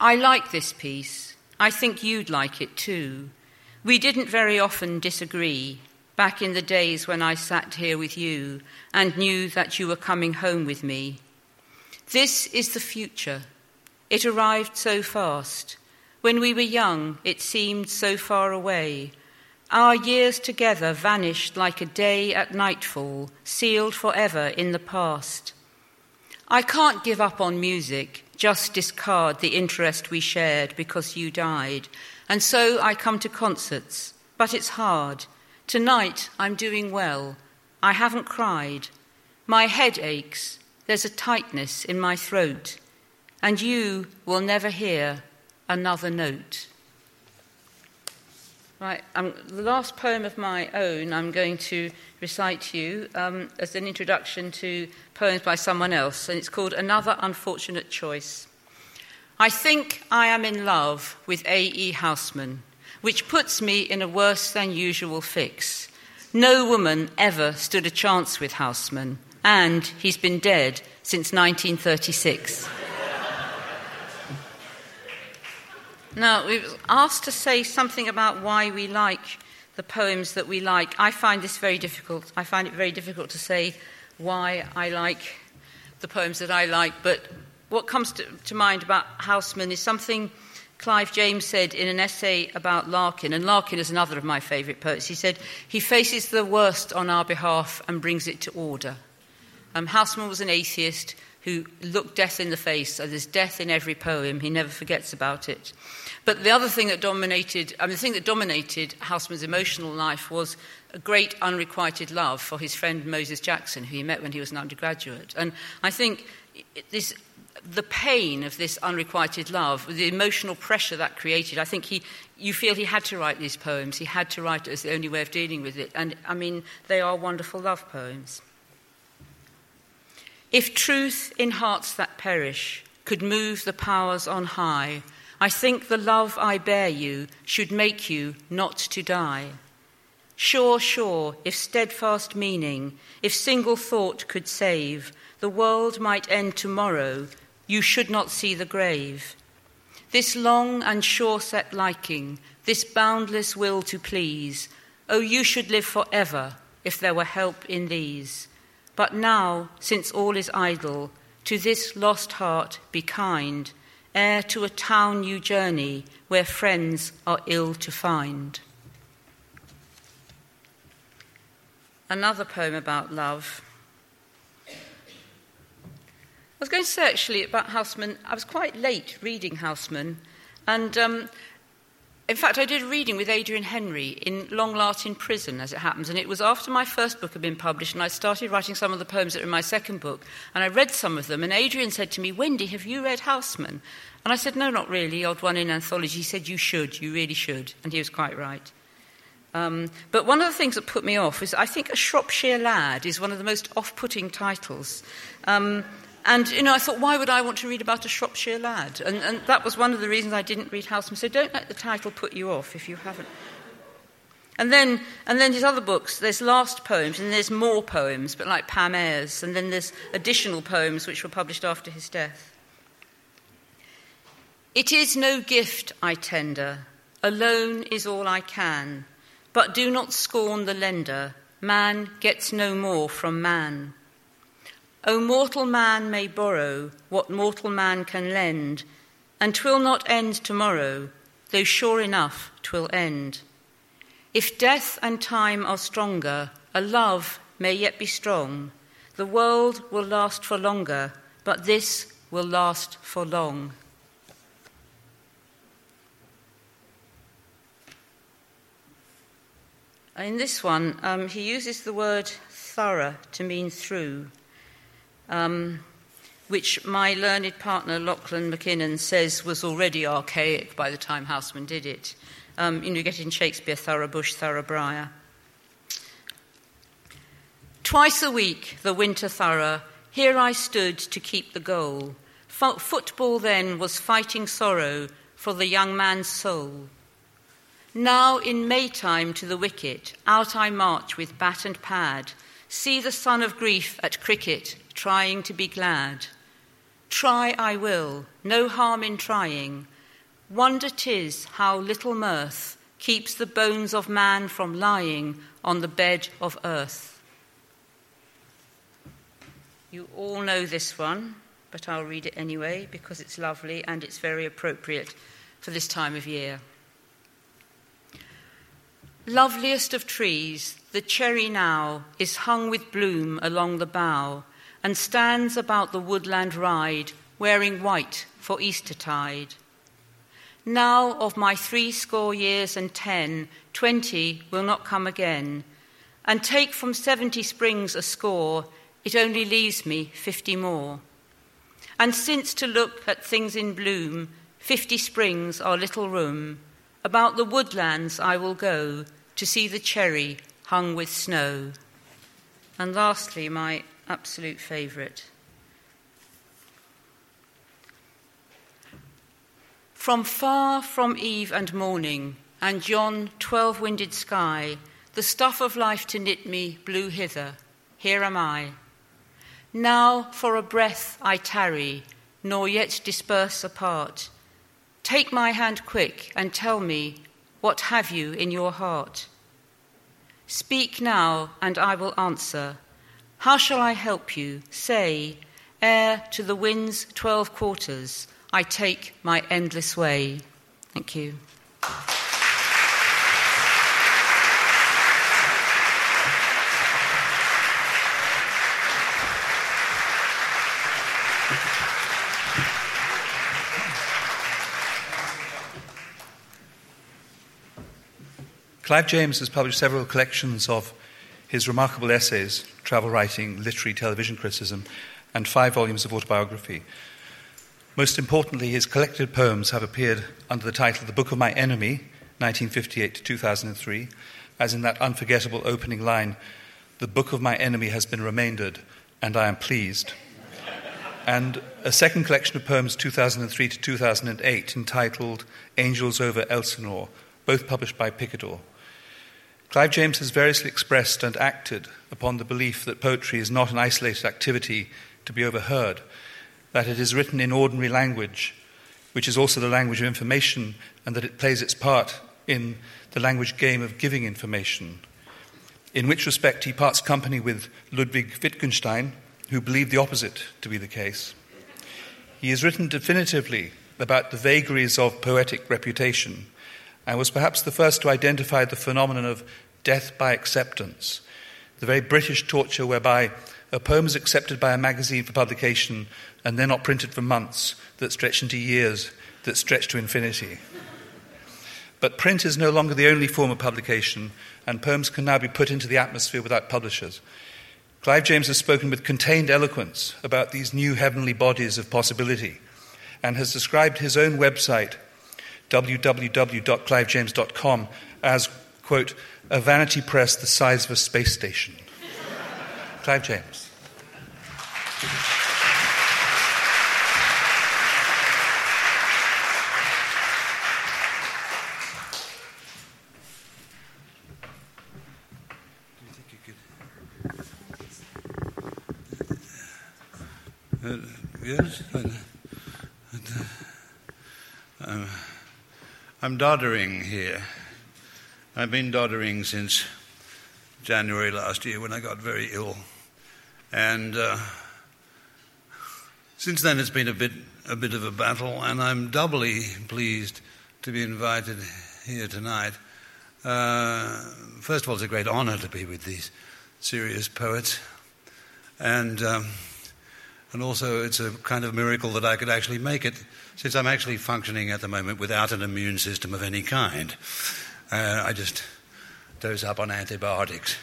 [0.00, 1.36] I like this piece.
[1.60, 3.30] I think you'd like it too.
[3.84, 5.78] We didn't very often disagree
[6.16, 8.62] back in the days when I sat here with you
[8.94, 11.18] and knew that you were coming home with me.
[12.10, 13.42] This is the future.
[14.08, 15.76] It arrived so fast.
[16.22, 19.12] When we were young, it seemed so far away.
[19.70, 25.52] Our years together vanished like a day at nightfall, sealed forever in the past.
[26.48, 31.88] I can't give up on music, just discard the interest we shared because you died.
[32.28, 35.26] And so I come to concerts, but it's hard.
[35.66, 37.36] Tonight I'm doing well.
[37.82, 38.88] I haven't cried.
[39.46, 40.58] My head aches.
[40.86, 42.78] There's a tightness in my throat.
[43.42, 45.22] And you will never hear
[45.68, 46.66] another note.
[48.80, 53.48] Right, um, the last poem of my own I'm going to recite to you um,
[53.58, 58.46] as an introduction to poems by someone else, and it's called Another Unfortunate Choice.
[59.38, 61.92] I think I am in love with A.E.
[61.92, 62.58] Housman,
[63.00, 65.88] which puts me in a worse than usual fix.
[66.32, 72.68] No woman ever stood a chance with Housman, and he's been dead since 1936.
[76.16, 79.38] Now, we were asked to say something about why we like
[79.74, 80.94] the poems that we like.
[80.96, 82.30] I find this very difficult.
[82.36, 83.74] I find it very difficult to say
[84.16, 85.18] why I like
[85.98, 87.26] the poems that I like, but
[87.74, 90.30] what comes to, to mind about Housman is something
[90.78, 94.80] Clive James said in an essay about Larkin, and Larkin is another of my favourite
[94.80, 95.06] poets.
[95.06, 98.96] He said, He faces the worst on our behalf and brings it to order.
[99.74, 102.94] Um, Housman was an atheist who looked death in the face.
[102.94, 104.40] So there's death in every poem.
[104.40, 105.74] He never forgets about it.
[106.24, 110.30] But the other thing that dominated, I mean, the thing that dominated Housman's emotional life
[110.30, 110.56] was
[110.94, 114.52] a great unrequited love for his friend Moses Jackson, who he met when he was
[114.52, 115.34] an undergraduate.
[115.36, 115.52] And
[115.82, 116.24] I think
[116.90, 117.12] this,
[117.62, 122.02] the pain of this unrequited love, the emotional pressure that created, I think he,
[122.36, 123.98] you feel he had to write these poems.
[123.98, 125.92] He had to write it as the only way of dealing with it.
[125.94, 128.42] And I mean, they are wonderful love poems.
[130.52, 135.02] If truth in hearts that perish could move the powers on high,
[135.40, 139.48] I think the love I bear you should make you not to die.
[140.36, 147.28] Sure, sure, if steadfast meaning, if single thought could save, the world might end tomorrow,
[147.66, 149.36] you should not see the grave.
[150.10, 154.68] This long and sure set liking, this boundless will to please,
[155.08, 158.48] oh, you should live forever if there were help in these.
[158.96, 161.10] But now, since all is idle,
[161.44, 163.70] to this lost heart be kind,
[164.14, 168.60] ere to a town you journey where friends are ill to find.
[172.08, 173.60] Another poem about love.
[176.60, 180.16] I was going to say actually about Housman, I was quite late reading Housman,
[180.66, 181.28] and um,
[182.26, 185.80] in fact, I did a reading with Adrian Henri in Long Lartin Prison, as it
[185.80, 188.74] happens, and it was after my first book had been published, and I started writing
[188.74, 190.24] some of the poems that were in my second book,
[190.54, 193.20] and I read some of them, and Adrian said to me, Wendy, have you read
[193.20, 193.80] Housman?
[194.24, 196.16] And I said, no, not really, odd one in anthology.
[196.16, 198.72] He said, you should, you really should, and he was quite right.
[199.52, 202.58] Um, but one of the things that put me off is I think A Shropshire
[202.58, 205.02] Lad is one of the most off putting titles.
[205.44, 205.84] Um,
[206.24, 209.00] and, you know, I thought, why would I want to read about a Shropshire lad?
[209.00, 211.16] And, and that was one of the reasons I didn't read Housman.
[211.16, 213.28] So don't let the title put you off if you haven't.
[214.58, 218.46] And then, and then his other books, there's last poems, and there's more poems, but
[218.46, 222.56] like Pam and then there's additional poems which were published after his death.
[224.74, 226.86] It is no gift I tender,
[227.22, 229.04] alone is all I can,
[229.52, 233.94] but do not scorn the lender, man gets no more from man.
[235.06, 238.84] O mortal man may borrow what mortal man can lend,
[239.38, 241.10] and twill not end tomorrow,
[241.50, 243.42] though sure enough twill end.
[244.32, 248.72] If death and time are stronger, a love may yet be strong.
[249.16, 251.12] The world will last for longer,
[251.44, 253.74] but this will last for long.
[260.16, 264.30] In this one, um, he uses the word thorough to mean through
[265.34, 265.80] um,
[266.46, 271.86] which my learned partner Lachlan Mackinnon says was already archaic by the time Housman did
[271.86, 272.14] it.
[272.56, 275.10] Um, you know, in Shakespeare, thorough bush, thorough briar.
[277.82, 279.80] Twice a week, the winter thorough,
[280.12, 282.14] here I stood to keep the goal.
[282.48, 286.88] F- football then was fighting sorrow for the young man's soul.
[287.92, 292.32] Now in Maytime to the wicket, out I march with bat and pad,
[292.68, 296.26] see the son of grief at cricket, trying to be glad.
[297.10, 299.86] Try I will, no harm in trying.
[300.50, 306.28] Wonder tis how little mirth keeps the bones of man from lying on the bed
[306.40, 307.20] of earth.
[309.90, 311.36] You all know this one,
[311.70, 315.14] but I'll read it anyway because it's lovely and it's very appropriate
[315.60, 316.60] for this time of year.
[319.26, 324.44] Loveliest of trees, the cherry now is hung with bloom along the bough
[324.84, 329.54] and stands about the woodland ride, wearing white for Eastertide.
[330.66, 335.64] Now of my three score years and ten, twenty will not come again,
[336.24, 338.66] and take from seventy springs a score,
[339.04, 341.00] it only leaves me fifty more.
[341.98, 344.28] And since to look at things in bloom,
[344.58, 346.60] fifty springs are little room,
[347.02, 349.04] about the woodlands I will go
[349.36, 351.72] to see the cherry hung with snow.
[352.78, 355.24] And lastly, my absolute favourite.
[359.92, 364.76] From far from eve and morning, and yon twelve winded sky,
[365.14, 367.54] the stuff of life to knit me blew hither.
[367.96, 368.72] Here am I.
[369.72, 372.02] Now for a breath I tarry,
[372.42, 374.28] nor yet disperse apart.
[375.02, 377.22] Take my hand quick and tell me,
[377.60, 379.26] what have you in your heart?
[380.46, 382.76] Speak now, and I will answer.
[383.44, 384.62] How shall I help you?
[384.70, 385.36] Say,
[385.82, 390.40] ere to the wind's twelve quarters I take my endless way.
[390.94, 391.34] Thank you.
[408.84, 410.94] Clive James has published several collections of
[411.46, 414.84] his remarkable essays, travel writing, literary television criticism,
[415.34, 416.82] and five volumes of autobiography.
[417.96, 422.00] Most importantly, his collected poems have appeared under the title The Book of My Enemy
[422.38, 424.08] 1958 to 2003,
[424.58, 426.36] as in that unforgettable opening line,
[426.98, 428.80] The book of my enemy has been remaindered,
[429.22, 430.12] and I am pleased.
[431.26, 435.44] and a second collection of poems, 2003 to 2008, entitled
[435.78, 437.08] Angels over Elsinore,
[437.46, 438.60] both published by Picador.
[439.74, 443.78] Clive James has variously expressed and acted upon the belief that poetry is not an
[443.78, 444.88] isolated activity
[445.24, 446.00] to be overheard,
[446.70, 448.54] that it is written in ordinary language,
[449.14, 452.76] which is also the language of information, and that it plays its part in
[453.10, 455.00] the language game of giving information.
[455.92, 459.12] In which respect he parts company with Ludwig Wittgenstein,
[459.50, 461.34] who believed the opposite to be the case.
[462.40, 466.46] He has written definitively about the vagaries of poetic reputation
[467.06, 469.44] and was perhaps the first to identify the phenomenon of
[469.84, 471.20] death by acceptance,
[471.78, 473.30] the very British torture whereby
[473.72, 476.06] a poem is accepted by a magazine for publication
[476.44, 479.10] and then not printed for months, that stretch into years,
[479.44, 480.58] that stretch to infinity.
[482.00, 484.30] But print is no longer the only form of publication,
[484.66, 487.22] and poems can now be put into the atmosphere without publishers.
[488.02, 492.58] Clive James has spoken with contained eloquence about these new heavenly bodies of possibility
[493.22, 494.96] and has described his own website,
[495.70, 497.88] www.clivejames.com,
[498.22, 498.50] as,
[498.82, 499.14] quote,
[499.50, 501.74] a vanity press the size of a space station.
[503.02, 503.70] Clive James.
[520.84, 520.98] Uh,
[524.80, 525.06] uh,
[526.20, 527.42] I'm doddering here.
[528.56, 529.84] I've been doddering since
[530.84, 532.76] January last year when I got very ill.
[533.72, 534.38] And uh,
[536.38, 537.32] since then, it's been a bit,
[537.68, 540.40] a bit of a battle, and I'm doubly pleased
[540.82, 541.56] to be invited
[542.06, 542.74] here tonight.
[543.44, 544.20] Uh,
[544.60, 546.30] first of all, it's a great honor to be with these
[546.78, 547.80] serious poets.
[548.78, 549.20] And.
[549.20, 549.46] Um,
[550.52, 553.14] and also, it's a kind of miracle that I could actually make it,
[553.56, 557.16] since I'm actually functioning at the moment without an immune system of any kind.
[557.94, 558.64] Uh, I just
[559.38, 560.76] dose up on antibiotics.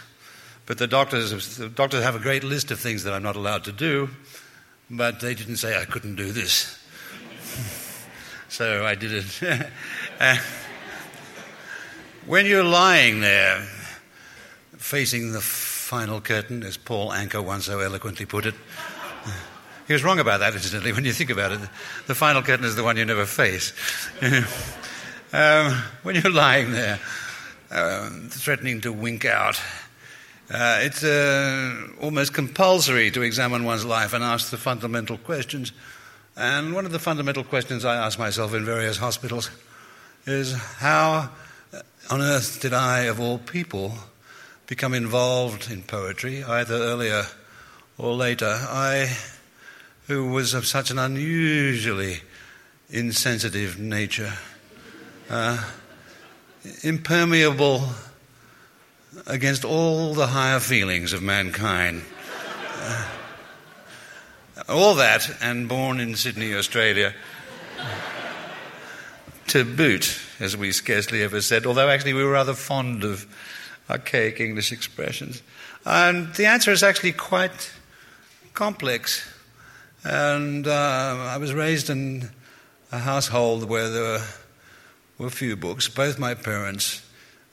[0.66, 3.66] But the doctors, the doctors have a great list of things that I'm not allowed
[3.66, 4.10] to do,
[4.90, 6.80] but they didn't say I couldn't do this.
[8.48, 9.44] so I did it.
[10.22, 10.38] uh,
[12.26, 13.68] when you're lying there,
[14.78, 18.56] facing the final curtain, as Paul Anka once so eloquently put it,
[19.86, 21.60] he was wrong about that, incidentally, when you think about it.
[22.08, 23.74] The final curtain is the one you never face.
[25.34, 25.74] um,
[26.04, 27.00] when you're lying there,
[27.72, 29.62] um, threatening to wink out,
[30.50, 35.72] uh, it's uh, almost compulsory to examine one's life and ask the fundamental questions.
[36.36, 39.50] And one of the fundamental questions I ask myself in various hospitals
[40.26, 41.30] is how
[42.10, 43.94] on earth did I, of all people,
[44.68, 47.24] become involved in poetry, either earlier
[47.98, 48.48] or later?
[48.48, 49.16] I
[50.08, 52.22] who was of such an unusually
[52.90, 54.34] insensitive nature,
[55.32, 55.64] uh,
[56.84, 57.88] impermeable
[59.26, 62.04] against all the higher feelings of mankind.
[62.78, 63.06] Uh,
[64.68, 67.14] all that, and born in Sydney, Australia.
[69.48, 73.26] to boot, as we scarcely ever said, although actually we were rather fond of
[73.90, 75.42] archaic English expressions.
[75.86, 77.74] And the answer is actually quite
[78.54, 79.28] complex.
[80.04, 82.30] And uh, I was raised in
[82.92, 84.24] a household where there were,
[85.22, 85.88] were few books.
[85.88, 87.06] Both my parents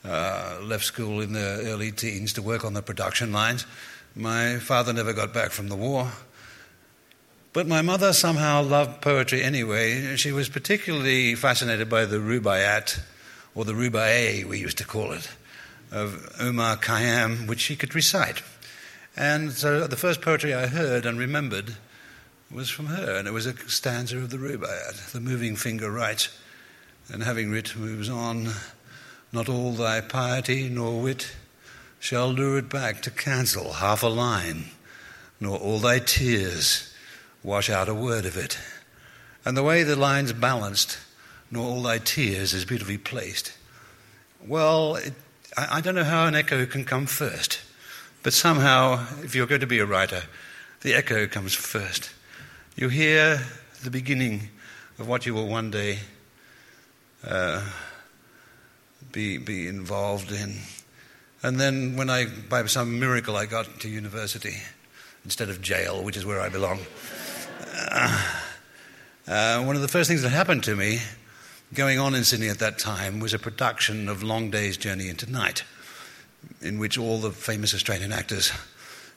[0.03, 3.65] uh, left school in their early teens to work on the production lines.
[4.15, 6.11] My father never got back from the war.
[7.53, 10.15] But my mother somehow loved poetry anyway.
[10.15, 13.01] She was particularly fascinated by the rubaiyat,
[13.53, 15.29] or the rubaiyat, we used to call it,
[15.91, 18.41] of Omar Khayyam, which she could recite.
[19.15, 21.75] And so the first poetry I heard and remembered
[22.51, 25.11] was from her, and it was a stanza of the Rubaiyat.
[25.11, 26.29] The moving finger writes,
[27.11, 28.49] and having writ moves on,
[29.31, 31.31] not all thy piety nor wit
[31.99, 34.65] shall lure it back to cancel half a line,
[35.39, 36.93] nor all thy tears
[37.43, 38.57] wash out a word of it.
[39.45, 40.97] And the way the line's balanced,
[41.51, 43.53] nor all thy tears is beautifully placed.
[44.45, 45.13] Well, it,
[45.57, 47.59] I, I don't know how an echo can come first,
[48.23, 50.23] but somehow, if you're going to be a writer,
[50.81, 52.11] the echo comes first.
[52.75, 53.41] You hear
[53.83, 54.49] the beginning
[54.97, 55.99] of what you will one day
[57.27, 57.63] uh,
[59.11, 60.55] be, be involved in.
[61.41, 64.57] And then, when I, by some miracle, I got to university
[65.23, 66.79] instead of jail, which is where I belong,
[67.91, 68.25] uh,
[69.27, 70.99] uh, one of the first things that happened to me
[71.73, 75.31] going on in Sydney at that time was a production of Long Day's Journey into
[75.31, 75.63] Night,
[76.61, 78.51] in which all the famous Australian actors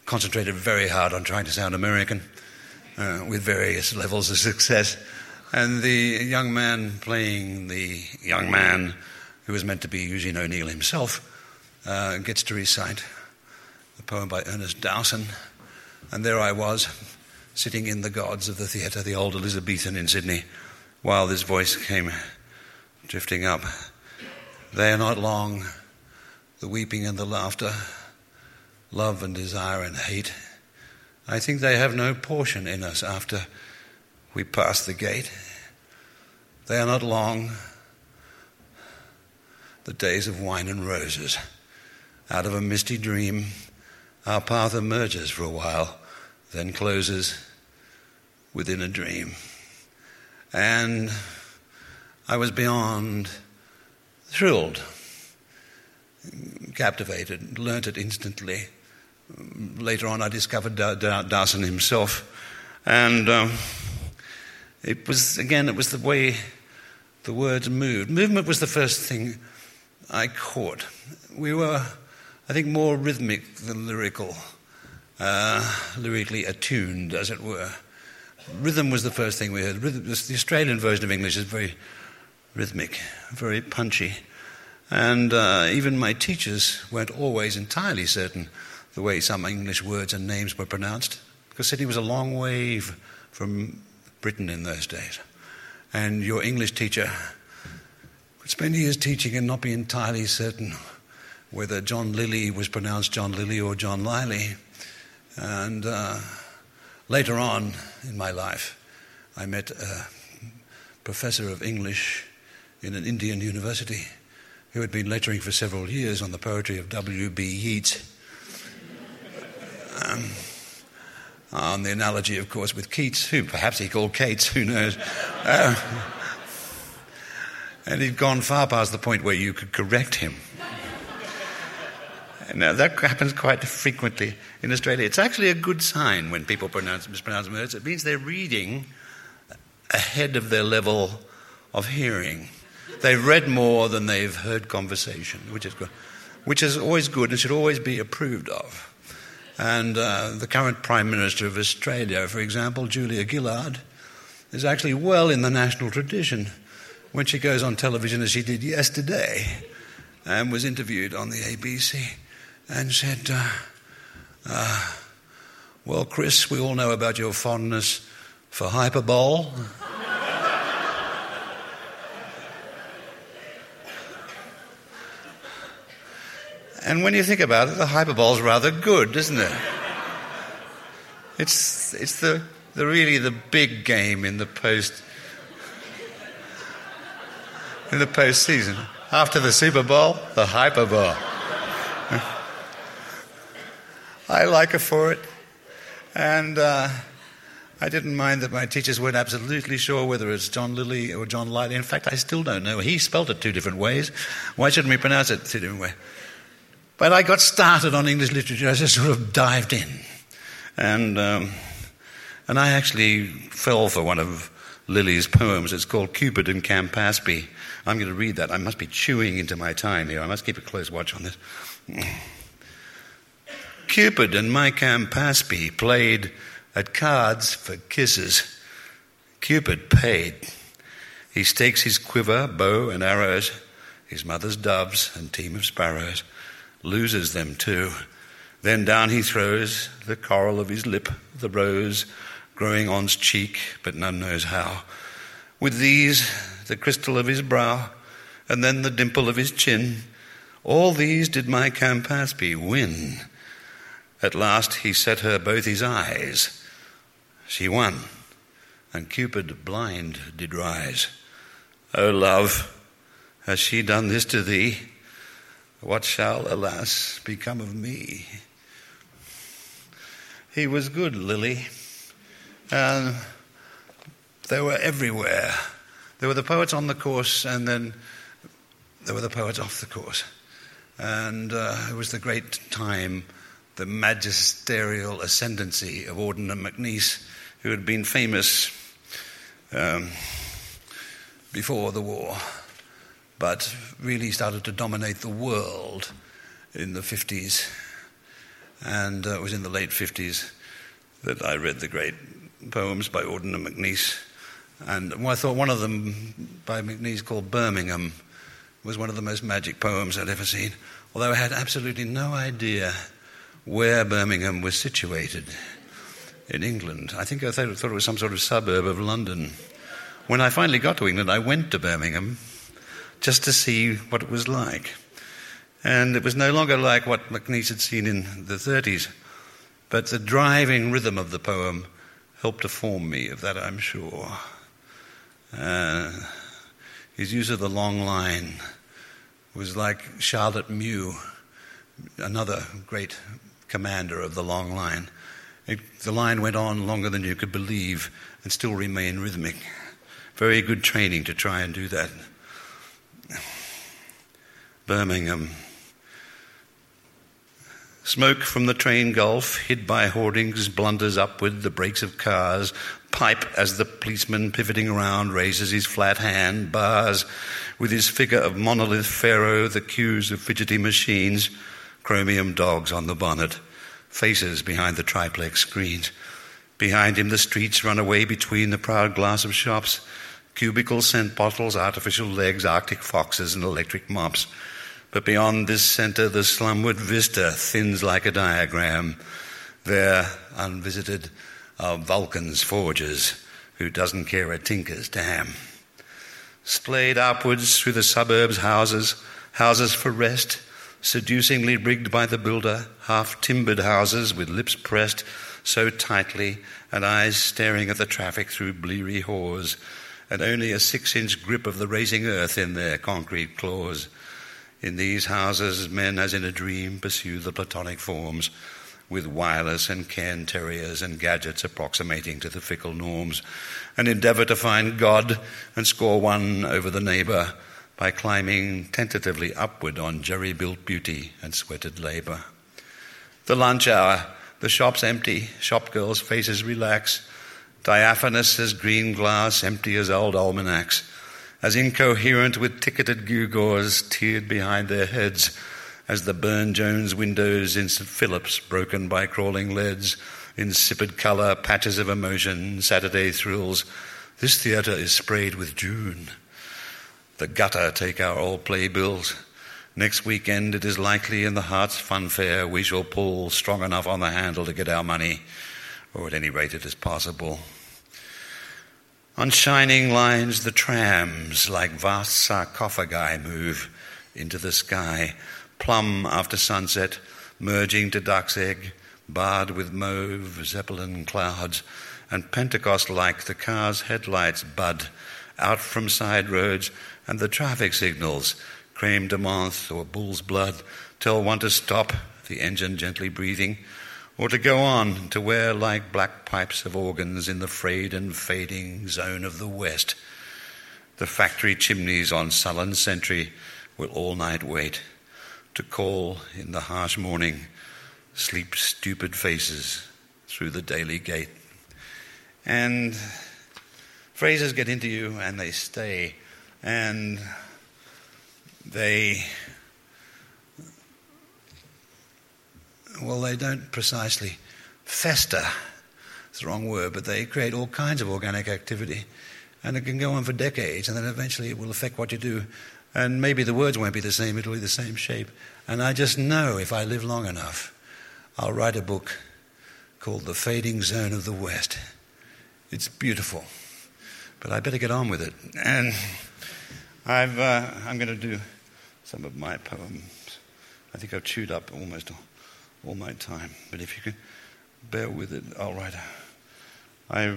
[0.05, 2.21] concentrated very hard on trying to sound American
[2.99, 4.97] uh, with various levels of success.
[5.53, 8.95] And the young man playing the young man
[9.45, 11.29] who was meant to be Eugene O'Neill himself
[11.87, 13.05] uh, gets to recite
[13.99, 15.27] the poem by Ernest Dowson.
[16.11, 16.89] And there I was,
[17.55, 20.45] sitting in the gods of the theatre, the old Elizabethan in Sydney,
[21.03, 22.11] while this voice came
[23.07, 23.61] drifting up.
[24.73, 25.67] They are not long,
[26.61, 27.73] the weeping and the laughter,
[28.91, 30.33] love and desire and hate.
[31.29, 33.47] I think they have no portion in us after
[34.35, 35.31] we pass the gate.
[36.67, 37.51] They are not long,
[39.85, 41.37] the days of wine and roses.
[42.31, 43.47] Out of a misty dream,
[44.25, 45.99] our path emerges for a while,
[46.53, 47.37] then closes
[48.55, 49.33] within a dream.
[50.53, 51.11] And
[52.29, 53.29] I was beyond
[54.27, 54.83] thrilled,
[56.75, 58.69] captivated, learnt it instantly.
[59.79, 62.29] Later on, I discovered Dowson himself.
[62.87, 63.53] And um,
[64.83, 66.37] it was, again, it was the way
[67.25, 68.11] the words moved.
[68.11, 69.39] Movement was the first thing
[70.11, 70.87] I caught.
[71.37, 71.87] We were,
[72.49, 74.35] I think, more rhythmic than lyrical,
[75.21, 75.63] uh,
[75.97, 77.71] lyrically attuned, as it were.
[78.61, 79.77] Rhythm was the first thing we heard.
[79.77, 81.75] Rhythm, the Australian version of English is very
[82.55, 84.15] rhythmic, very punchy.
[84.91, 88.49] And uh, even my teachers weren't always entirely certain
[88.95, 92.81] the way some English words and names were pronounced, because Sydney was a long way
[92.81, 93.81] from
[94.23, 95.21] Britain in those days.
[95.93, 97.11] And your English teacher
[98.41, 100.73] would spend years teaching and not be entirely certain
[101.51, 104.57] whether John Lilly was pronounced John Lilly or John Liley.
[105.37, 106.19] And uh,
[107.09, 107.75] later on
[108.09, 108.79] in my life,
[109.37, 110.07] I met a
[111.05, 112.27] professor of English
[112.81, 114.07] in an Indian university
[114.73, 117.45] who had been lecturing for several years on the poetry of W.B.
[117.45, 118.11] Yeats.
[120.05, 120.25] Um,
[121.53, 124.97] on the analogy, of course, with Keats, who perhaps he called Keats, who knows.
[125.45, 125.75] Uh,
[127.87, 130.35] and he'd gone far past the point where you could correct him.
[132.55, 135.07] Now, that happens quite frequently in Australia.
[135.07, 137.75] It's actually a good sign when people pronounce, mispronounce words.
[137.75, 138.87] It means they're reading
[139.91, 141.21] ahead of their level
[141.73, 142.49] of hearing.
[143.01, 145.89] They've read more than they've heard conversation, which is good,
[146.45, 148.92] which is always good and should always be approved of.
[149.63, 153.79] And uh, the current Prime Minister of Australia, for example, Julia Gillard,
[154.51, 156.49] is actually well in the national tradition
[157.13, 159.47] when she goes on television, as she did yesterday,
[160.27, 162.17] and was interviewed on the ABC,
[162.69, 163.51] and said, uh,
[164.47, 164.95] uh,
[165.87, 168.05] Well, Chris, we all know about your fondness
[168.51, 169.47] for hyperbole.
[176.85, 179.53] And when you think about it, the hyperbole is rather good, isn't it?
[181.39, 182.43] It's, it's the,
[182.75, 185.03] the really the big game in the post
[187.93, 188.77] in the postseason.
[189.13, 191.15] After the Super Bowl, the hyperbole.
[194.29, 195.19] I like her for it.
[196.15, 196.89] And uh,
[197.81, 201.51] I didn't mind that my teachers weren't absolutely sure whether it's John Lilly or John
[201.51, 201.71] Light.
[201.71, 202.79] In fact, I still don't know.
[202.79, 204.11] He spelled it two different ways.
[204.57, 205.93] Why shouldn't we pronounce it two different ways?
[207.03, 208.69] But I got started on English literature.
[208.69, 209.89] I just sort of dived in.
[210.77, 211.51] And, um,
[212.47, 214.53] and I actually fell for one of
[214.87, 215.73] Lyly's poems.
[215.73, 217.49] It's called Cupid and Campaspe.
[217.87, 218.53] I'm going to read that.
[218.53, 220.21] I must be chewing into my time here.
[220.21, 221.37] I must keep a close watch on this.
[223.89, 226.31] Cupid and my Campaspe played
[226.77, 228.61] at cards for kisses.
[229.41, 230.37] Cupid paid.
[231.35, 233.51] He stakes his quiver, bow, and arrows,
[234.07, 236.23] his mother's doves and team of sparrows
[236.83, 237.91] loses them too.
[238.63, 242.07] Then down he throws the coral of his lip, the rose
[242.55, 244.83] growing on's cheek, but none knows how.
[245.59, 246.31] With these,
[246.67, 247.91] the crystal of his brow,
[248.49, 250.03] and then the dimple of his chin,
[250.65, 253.17] all these did my Campaspe win.
[254.23, 256.65] At last he set her both his eyes.
[257.49, 258.01] She won,
[258.93, 261.09] and Cupid blind did rise.
[261.95, 262.79] O love,
[263.47, 264.79] has she done this to thee?
[265.83, 268.25] What shall, alas, become of me?
[270.55, 271.67] He was good, Lyly.
[272.71, 273.17] And
[274.49, 275.53] they were everywhere.
[276.21, 277.95] There were the poets on the course, and then
[279.05, 280.23] there were the poets off the course.
[280.99, 283.25] And uh, it was the great time,
[283.75, 287.27] the magisterial ascendancy of and MacNeice,
[287.63, 288.71] who had been famous
[289.73, 290.11] um,
[291.53, 292.37] before the war,
[293.43, 296.13] but really started to dominate the world
[296.75, 297.69] in the 50s.
[298.87, 300.53] And uh, it was in the late 50s
[301.25, 302.15] that I read the great
[302.71, 304.17] poems by Auden and MacNeice.
[304.87, 308.13] And I thought one of them by MacNeice called Birmingham
[308.85, 310.71] was one of the most magic poems I'd ever seen,
[311.13, 312.93] although I had absolutely no idea
[313.65, 315.47] where Birmingham was situated
[316.49, 317.13] in England.
[317.19, 319.51] I think I thought it was some sort of suburb of London.
[320.29, 322.39] When I finally got to England, I went to Birmingham
[323.23, 324.95] just to see what it was like.
[325.83, 329.09] And it was no longer like what MacNeice had seen in the 30s,
[329.89, 331.87] but the driving rhythm of the poem
[332.41, 334.29] helped to form me of that, I'm sure.
[335.57, 336.13] Uh,
[337.17, 338.55] his use of the long line
[339.55, 341.15] was like Charlotte Mew,
[342.19, 343.17] another great
[343.69, 345.09] commander of the long line.
[345.67, 348.11] It, the line went on longer than you could believe
[348.43, 349.57] and still remain rhythmic.
[350.35, 352.11] Very good training to try and do that.
[354.87, 355.51] Birmingham.
[358.05, 362.73] Smoke from the train gulf, hid by hoardings, blunders upward the brakes of cars.
[363.13, 367.25] Pipe as the policeman pivoting around raises his flat hand, bars
[367.79, 371.49] with his figure of monolith pharaoh the queues of fidgety machines,
[372.03, 373.61] chromium dogs on the bonnet,
[374.09, 376.11] faces behind the triplex screens.
[376.79, 380.01] Behind him, the streets run away between the proud glass of shops,
[380.55, 384.47] cubicle scent bottles, artificial legs, arctic foxes, and electric mops.
[385.11, 389.17] But beyond this center, the slumward vista thins like a diagram.
[389.85, 390.27] There,
[390.57, 391.31] unvisited,
[391.79, 393.45] are Vulcan's forges,
[393.77, 395.55] who doesn't care a tinker's damn.
[396.65, 399.17] Splayed upwards through the suburbs, houses,
[399.53, 400.63] houses for rest,
[401.01, 405.25] seducingly rigged by the builder, half timbered houses with lips pressed
[405.65, 406.59] so tightly
[406.91, 409.77] and eyes staring at the traffic through bleary hores,
[410.33, 414.09] and only a six inch grip of the raising earth in their concrete claws.
[414.81, 418.49] In these houses, men, as in a dream, pursue the platonic forms,
[419.11, 423.43] with wireless and cairn terriers and gadgets approximating to the fickle norms,
[423.95, 425.39] and endeavor to find God
[425.77, 427.53] and score one over the neighbor
[427.99, 432.43] by climbing tentatively upward on jerry built beauty and sweated labor.
[433.45, 434.29] The lunch hour,
[434.61, 437.29] the shop's empty, shop girls' faces relax,
[437.83, 441.03] diaphanous as green glass, empty as old almanacs
[441.63, 445.57] as incoherent with ticketed gewgaws tiered behind their heads
[446.09, 448.09] as the Burne Jones windows in St.
[448.09, 450.17] Philip's broken by crawling leads,
[450.57, 453.85] insipid colour, patches of emotion, Saturday thrills.
[454.41, 456.31] This theatre is sprayed with June.
[457.39, 459.37] The gutter take our old playbills.
[459.95, 464.09] Next weekend it is likely in the Heart's Fun Fair we shall pull strong enough
[464.09, 465.43] on the handle to get our money,
[466.15, 467.61] or at any rate it is possible.
[469.37, 473.89] On shining lines, the trams, like vast sarcophagi, move
[474.35, 475.35] into the sky,
[475.79, 477.19] plum after sunset,
[477.59, 478.93] merging to duck's egg,
[479.29, 481.83] barred with mauve zeppelin clouds,
[482.31, 485.09] and Pentecost like the car's headlights bud
[485.59, 486.91] out from side roads,
[487.27, 488.55] and the traffic signals,
[488.93, 490.83] creme de menthe or bull's blood,
[491.21, 492.13] tell one to stop,
[492.49, 493.79] the engine gently breathing
[494.43, 498.35] or to go on to where like black pipes of organs in the frayed and
[498.35, 500.17] fading zone of the West.
[501.19, 503.53] The factory chimneys on sullen sentry
[503.97, 505.01] will all night wait
[505.77, 507.67] to call in the harsh morning
[508.35, 510.09] sleep stupid faces
[510.49, 511.51] through the daily gate.
[512.67, 513.15] And
[514.35, 516.35] phrases get into you and they stay
[516.83, 517.39] and
[518.85, 519.45] they
[523.21, 524.59] well, they don't precisely
[525.05, 525.63] fester.
[526.51, 529.25] It's the wrong word, but they create all kinds of organic activity.
[529.85, 532.39] And it can go on for decades, and then eventually it will affect what you
[532.39, 532.65] do.
[533.15, 535.51] And maybe the words won't be the same, it'll be the same shape.
[535.89, 537.95] And I just know if I live long enough,
[538.59, 539.39] I'll write a book
[540.21, 541.99] called The Fading Zone of the West.
[542.91, 543.65] It's beautiful,
[544.61, 545.55] but I better get on with it.
[545.83, 546.13] And
[547.27, 548.61] I've, uh, I'm going to do
[549.25, 550.59] some of my poems.
[551.15, 552.39] I think I've chewed up almost all
[553.07, 553.71] all my time.
[553.91, 554.37] But if you can
[555.11, 556.15] bear with it, all right.
[557.31, 557.57] I,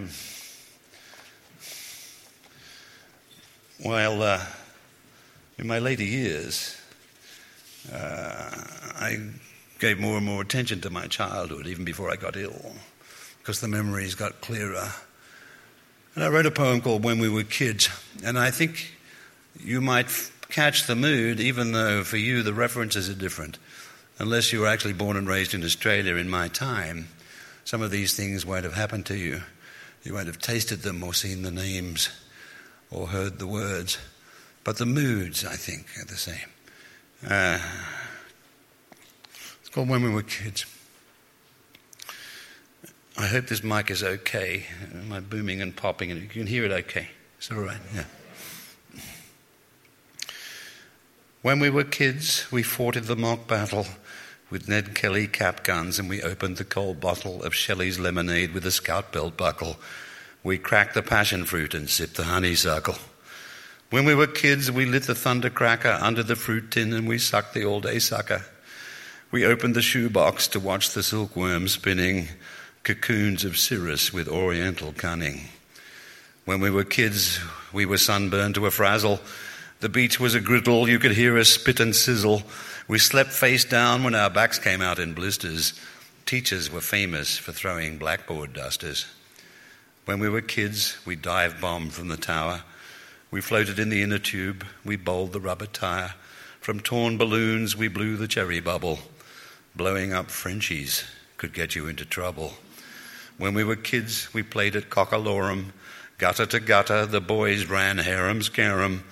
[3.82, 4.42] while uh,
[5.58, 6.78] in my later years,
[7.92, 8.50] uh,
[8.96, 9.20] I
[9.80, 12.74] gave more and more attention to my childhood, even before I got ill,
[13.40, 14.92] because the memories got clearer.
[16.16, 17.90] And I wrote a poem called When We Were Kids,
[18.24, 18.94] and I think
[19.60, 23.58] you might f- catch the mood, even though for you the references are different
[24.20, 27.08] unless you were actually born and raised in Australia in my time,
[27.64, 29.42] some of these things won't have happened to you.
[30.04, 32.10] You won't have tasted them or seen the names
[32.92, 33.98] or heard the words,
[34.64, 36.50] but the moods, I think, are the same.
[37.28, 37.60] Uh,
[39.60, 40.66] it's called When We Were Kids.
[43.18, 44.66] I hope this mic is okay.
[44.94, 46.12] Am I booming and popping?
[46.12, 47.08] And you can hear it okay.
[47.38, 48.04] It's all right, yeah.
[51.42, 53.86] When we were kids, we fought in the mock battle
[54.56, 58.66] with Ned Kelly cap guns, and we opened the cold bottle of Shelley's lemonade with
[58.66, 59.76] a scout belt buckle.
[60.46, 62.96] We cracked the passion fruit and sipped the honeysuckle.
[63.90, 67.18] When we were kids, we lit the thunder cracker under the fruit tin and we
[67.18, 68.46] sucked the all day sucker.
[69.30, 72.30] We opened the shoebox to watch the silkworm spinning
[72.84, 75.50] cocoons of cirrus with oriental cunning.
[76.46, 77.42] When we were kids,
[77.74, 79.20] we were sunburned to a frazzle.
[79.82, 82.44] The beach was a griddle, you could hear us spit and sizzle.
[82.88, 85.74] We slept face down when our backs came out in blisters.
[86.28, 89.08] Teachers were famous for throwing blackboard dusters.
[90.06, 92.62] When we were kids, we dive bombed from the tower.
[93.32, 94.64] We floated in the inner tube.
[94.84, 96.14] We bowled the rubber tire.
[96.62, 99.00] From torn balloons, we blew the cherry bubble.
[99.76, 101.06] Blowing up Frenchies
[101.38, 102.54] could get you into trouble.
[103.40, 105.72] When we were kids, we played at Cockalorum.
[106.20, 109.06] Gutter to gutter, the boys ran harem scarum.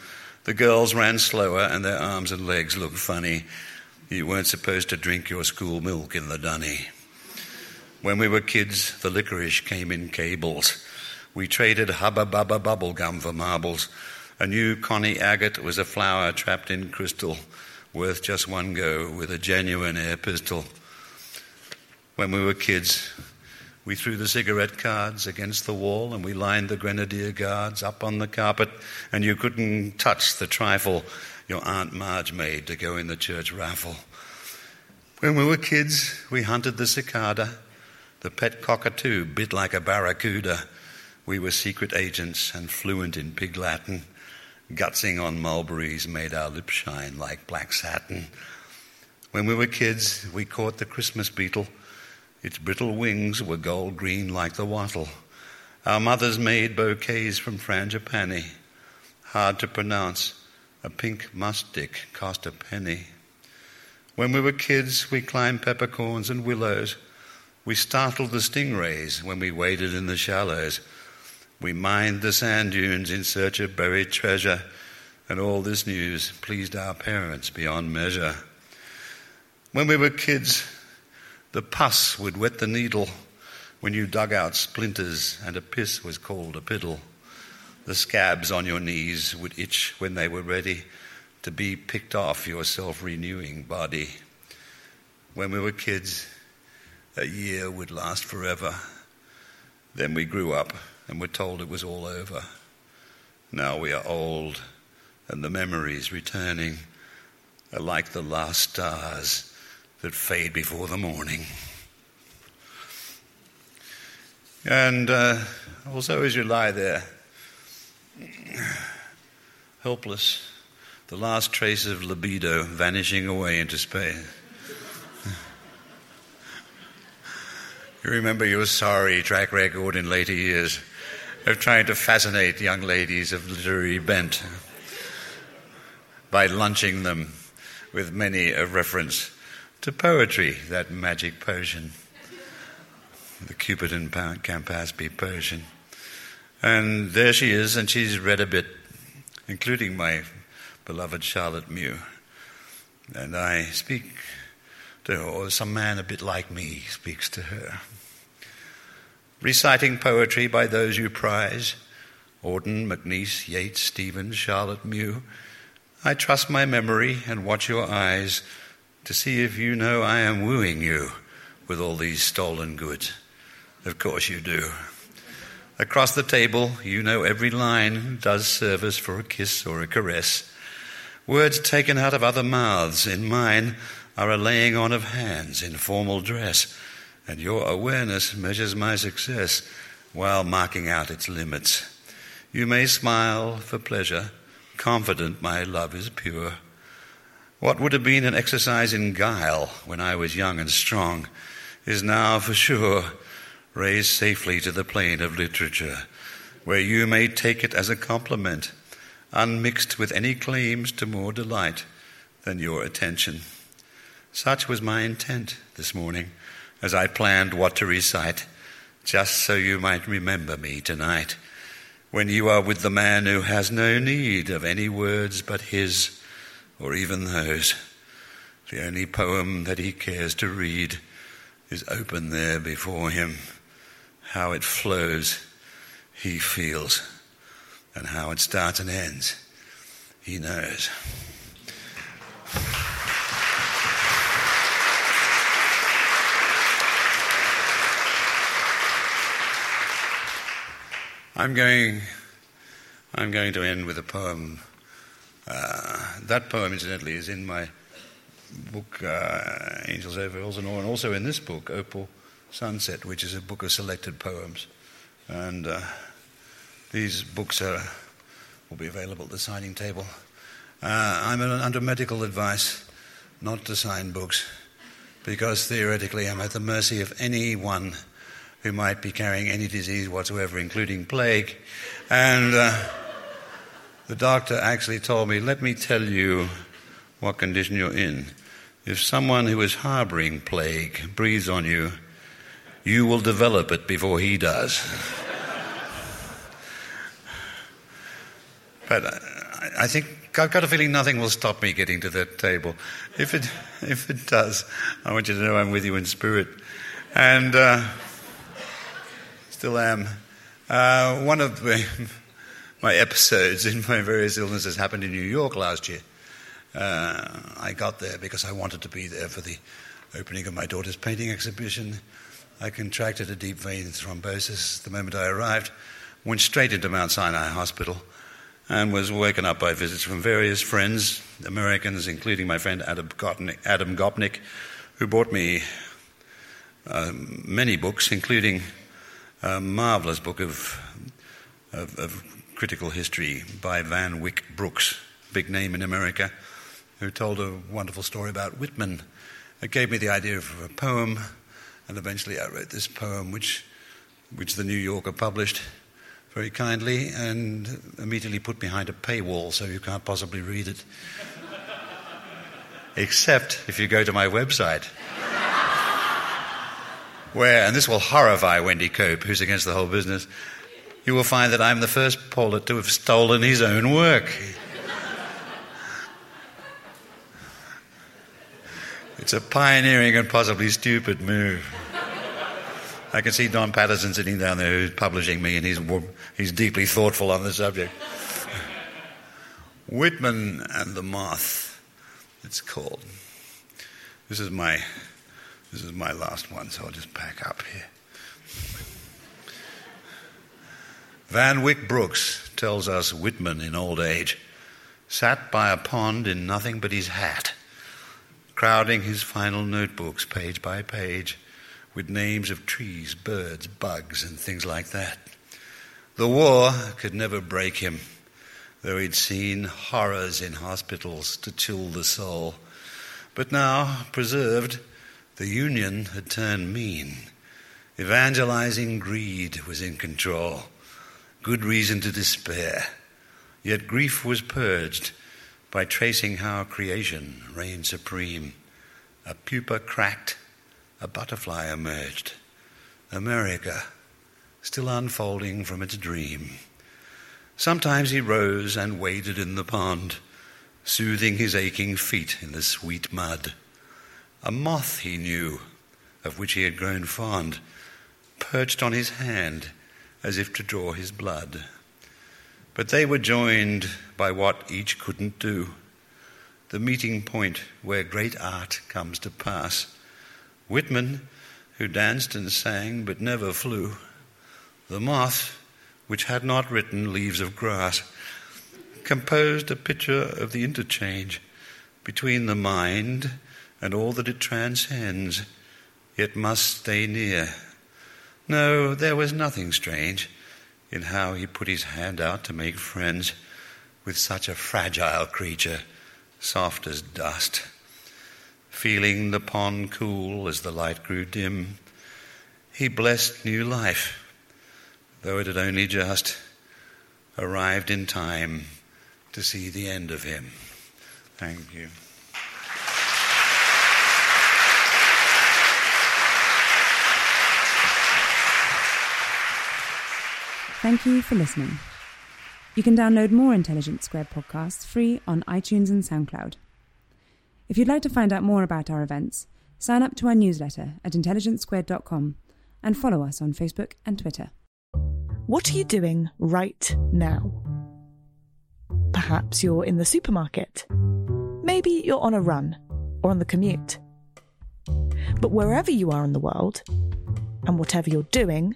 [0.45, 3.45] The girls ran slower and their arms and legs looked funny.
[4.09, 6.87] You weren't supposed to drink your school milk in the dunny.
[8.01, 10.85] When we were kids, the licorice came in cables.
[11.33, 13.87] We traded hubba bubba bubble gum for marbles.
[14.37, 17.37] A new Connie agate was a flower trapped in crystal,
[17.93, 20.65] worth just one go with a genuine air pistol.
[22.17, 23.13] When we were kids,
[23.85, 28.03] we threw the cigarette cards against the wall and we lined the grenadier guards up
[28.03, 28.69] on the carpet,
[29.11, 31.03] and you couldn't touch the trifle
[31.47, 33.95] your Aunt Marge made to go in the church raffle.
[35.19, 37.49] When we were kids, we hunted the cicada.
[38.21, 40.63] The pet cockatoo bit like a barracuda.
[41.25, 44.03] We were secret agents and fluent in pig Latin.
[44.71, 48.27] Gutsing on mulberries made our lips shine like black satin.
[49.31, 51.67] When we were kids, we caught the Christmas beetle.
[52.43, 55.07] Its brittle wings were gold green like the wattle.
[55.85, 58.45] Our mothers made bouquets from frangipani.
[59.23, 60.33] Hard to pronounce,
[60.83, 63.07] a pink musk stick cost a penny.
[64.15, 66.97] When we were kids, we climbed peppercorns and willows.
[67.65, 70.81] We startled the stingrays when we waded in the shallows.
[71.61, 74.63] We mined the sand dunes in search of buried treasure,
[75.29, 78.35] and all this news pleased our parents beyond measure.
[79.71, 80.63] When we were kids,
[81.53, 83.07] the pus would wet the needle
[83.79, 86.99] when you dug out splinters, and a piss was called a piddle.
[87.85, 90.83] The scabs on your knees would itch when they were ready
[91.43, 94.09] to be picked off your self renewing body.
[95.35, 96.25] When we were kids,
[97.15, 98.73] a year would last forever.
[99.93, 100.73] Then we grew up
[101.07, 102.43] and were told it was all over.
[103.51, 104.59] Now we are old,
[105.27, 106.79] and the memories returning
[107.71, 109.52] are like the last stars
[110.03, 111.45] that fade before the morning.
[114.65, 115.39] And uh,
[115.93, 117.03] also, as you lie there,
[119.81, 120.45] helpless,
[121.07, 124.27] the last trace of libido vanishing away into space.
[128.03, 130.81] you remember your sorry track record in later years
[131.45, 134.43] of trying to fascinate young ladies of literary bent
[136.29, 137.31] by lunching them
[137.93, 139.32] with many a reference
[139.83, 141.91] to poetry, that magic potion.
[143.45, 145.63] The Cupid and Campaspe potion.
[146.61, 148.65] And there she is, and she's read a bit,
[149.45, 150.21] including my
[150.85, 151.97] beloved Charlotte Mew.
[153.13, 154.03] And I speak
[155.03, 157.81] to her, or some man a bit like me speaks to her.
[159.41, 161.75] Reciting poetry by those you prize
[162.41, 165.23] Auden, MacNeice, Yeats, Stevens, Charlotte Mew.
[166.05, 168.43] I trust my memory and watch your eyes
[169.05, 171.11] to see if you know I am wooing you
[171.67, 173.11] with all these stolen goods.
[173.85, 174.71] Of course you do.
[175.77, 180.49] Across the table, you know every line does service for a kiss or a caress.
[181.27, 183.75] Words taken out of other mouths in mine
[184.17, 186.77] are a laying on of hands in formal dress,
[187.27, 189.67] and your awareness measures my success
[190.13, 191.89] while marking out its limits.
[192.51, 194.31] You may smile for pleasure,
[194.77, 196.53] confident my love is pure.
[197.63, 201.29] What would have been an exercise in guile when I was young and strong
[201.85, 203.05] is now for sure
[203.73, 205.99] raised safely to the plane of literature,
[206.65, 208.73] where you may take it as a compliment,
[209.31, 211.85] unmixed with any claims to more delight
[212.43, 213.39] than your attention.
[214.33, 216.31] Such was my intent this morning
[216.81, 218.45] as I planned what to recite,
[219.05, 221.37] just so you might remember me tonight.
[222.13, 226.21] when you are with the man who has no need of any words but his,
[226.83, 227.75] or even those.
[228.69, 230.99] The only poem that he cares to read
[231.69, 233.37] is open there before him.
[234.31, 235.45] How it flows,
[236.11, 237.01] he feels,
[237.95, 239.35] and how it starts and ends,
[240.21, 240.89] he knows.
[251.35, 252.01] I'm going,
[253.15, 254.59] I'm going to end with a poem.
[255.47, 257.67] Uh, that poem, incidentally, is in my
[258.71, 262.07] book, uh, Angels Over Elsinore and also in this book, Opal
[262.51, 264.67] Sunset, which is a book of selected poems.
[265.27, 265.81] And uh,
[266.91, 267.81] these books are,
[268.69, 270.05] will be available at the signing table.
[270.81, 272.87] Uh, I'm under medical advice
[273.41, 274.45] not to sign books
[275.23, 277.93] because theoretically I'm at the mercy of anyone
[278.61, 281.55] who might be carrying any disease whatsoever, including plague.
[282.09, 282.89] And uh,
[284.07, 286.49] the doctor actually told me, Let me tell you
[287.19, 288.27] what condition you're in.
[288.85, 291.93] If someone who is harboring plague breathes on you,
[292.83, 294.81] you will develop it before he does.
[298.89, 302.37] but I, I think I've got a feeling nothing will stop me getting to that
[302.37, 302.75] table.
[303.17, 303.49] If it,
[303.81, 304.65] if it does,
[305.05, 306.47] I want you to know I'm with you in spirit.
[307.15, 307.55] And.
[307.55, 307.87] Uh,
[309.63, 310.05] still am.
[310.69, 311.81] Uh, one of my,
[312.83, 316.01] my, episodes in my various illnesses happened in New York last year.
[316.75, 319.57] Uh, I got there because I wanted to be there for the
[320.15, 321.99] opening of my daughter's painting exhibition.
[322.59, 325.71] I contracted a deep vein thrombosis the moment I arrived,
[326.25, 327.97] went straight into Mount Sinai Hospital,
[328.69, 334.39] and was woken up by visits from various friends, Americans, including my friend Adam Gopnik,
[334.95, 335.61] who bought me
[336.87, 338.61] uh, many books, including
[339.41, 340.79] a marvelous book of,
[341.73, 342.32] of, of
[342.63, 344.97] critical history by Van Wyck Brooks,
[345.33, 346.31] big name in America,
[347.01, 349.01] who told a wonderful story about Whitman.
[349.61, 351.19] It gave me the idea of a poem,
[351.89, 353.65] and eventually I wrote this poem, which,
[354.33, 355.61] which the New Yorker published
[356.33, 360.85] very kindly and immediately put behind a paywall so you can't possibly read it.
[362.95, 364.85] Except if you go to my website
[367.33, 370.27] where, and this will horrify Wendy Cope, who's against the whole business,
[371.05, 374.31] you will find that I'm the first poet to have stolen his own work.
[379.17, 381.65] It's a pioneering and possibly stupid move.
[383.13, 385.79] I can see Don Paterson sitting down there who's publishing me, and he's,
[386.35, 387.93] he's deeply thoughtful on the subject.
[389.87, 391.79] Whitman and the Moth,
[392.43, 392.99] it's called.
[394.29, 394.79] This is my
[395.71, 397.85] this is my last one, so I'll just pack up here.
[401.33, 404.37] Van Wyck Brooks tells us Whitman in old age
[405.07, 407.53] sat by a pond in nothing but his hat,
[408.53, 411.39] crowding his final notebooks page by page
[411.95, 415.17] with names of trees, birds, bugs, and things like that.
[416.17, 418.01] The war could never break him,
[418.83, 422.53] though he'd seen horrors in hospitals to chill the soul.
[423.33, 424.77] But now, preserved,
[425.37, 427.15] the Union had turned mean.
[427.99, 430.65] Evangelizing greed was in control.
[431.43, 432.87] Good reason to despair.
[433.63, 435.11] Yet grief was purged
[435.71, 438.53] by tracing how creation reigned supreme.
[439.25, 440.37] A pupa cracked,
[441.01, 442.31] a butterfly emerged.
[443.11, 443.83] America,
[444.61, 446.51] still unfolding from its dream.
[447.57, 450.15] Sometimes he rose and waded in the pond,
[450.85, 453.53] soothing his aching feet in the sweet mud.
[454.43, 455.59] A moth he knew,
[456.23, 457.59] of which he had grown fond,
[458.39, 459.71] perched on his hand
[460.23, 461.65] as if to draw his blood.
[462.73, 465.69] But they were joined by what each couldn't do
[466.73, 469.95] the meeting point where great art comes to pass.
[470.67, 471.21] Whitman,
[471.77, 473.91] who danced and sang but never flew,
[474.89, 475.55] the moth,
[476.07, 478.01] which had not written leaves of grass,
[479.03, 481.39] composed a picture of the interchange
[482.03, 483.29] between the mind
[483.79, 485.43] and all that it transcends,
[486.17, 487.53] yet must stay near.
[488.47, 490.29] No, there was nothing strange
[490.91, 493.33] in how he put his hand out to make friends
[494.05, 495.81] with such a fragile creature,
[496.39, 497.61] soft as dust.
[498.69, 501.77] Feeling the pond cool as the light grew dim,
[502.73, 504.23] he blessed new life,
[505.21, 506.37] though it had only just
[507.37, 508.65] arrived in time
[509.31, 510.51] to see the end of him.
[511.37, 511.89] Thank you.
[520.83, 521.79] Thank you for listening.
[522.75, 526.55] You can download more Intelligence Squared podcasts free on iTunes and SoundCloud.
[527.69, 529.47] If you'd like to find out more about our events,
[529.79, 532.35] sign up to our newsletter at intelligencesquared.com
[532.83, 534.51] and follow us on Facebook and Twitter.
[535.45, 537.53] What are you doing right now?
[539.13, 540.85] Perhaps you're in the supermarket.
[541.63, 542.77] Maybe you're on a run
[543.23, 543.99] or on the commute.
[545.39, 546.83] But wherever you are in the world,
[547.65, 548.75] and whatever you're doing,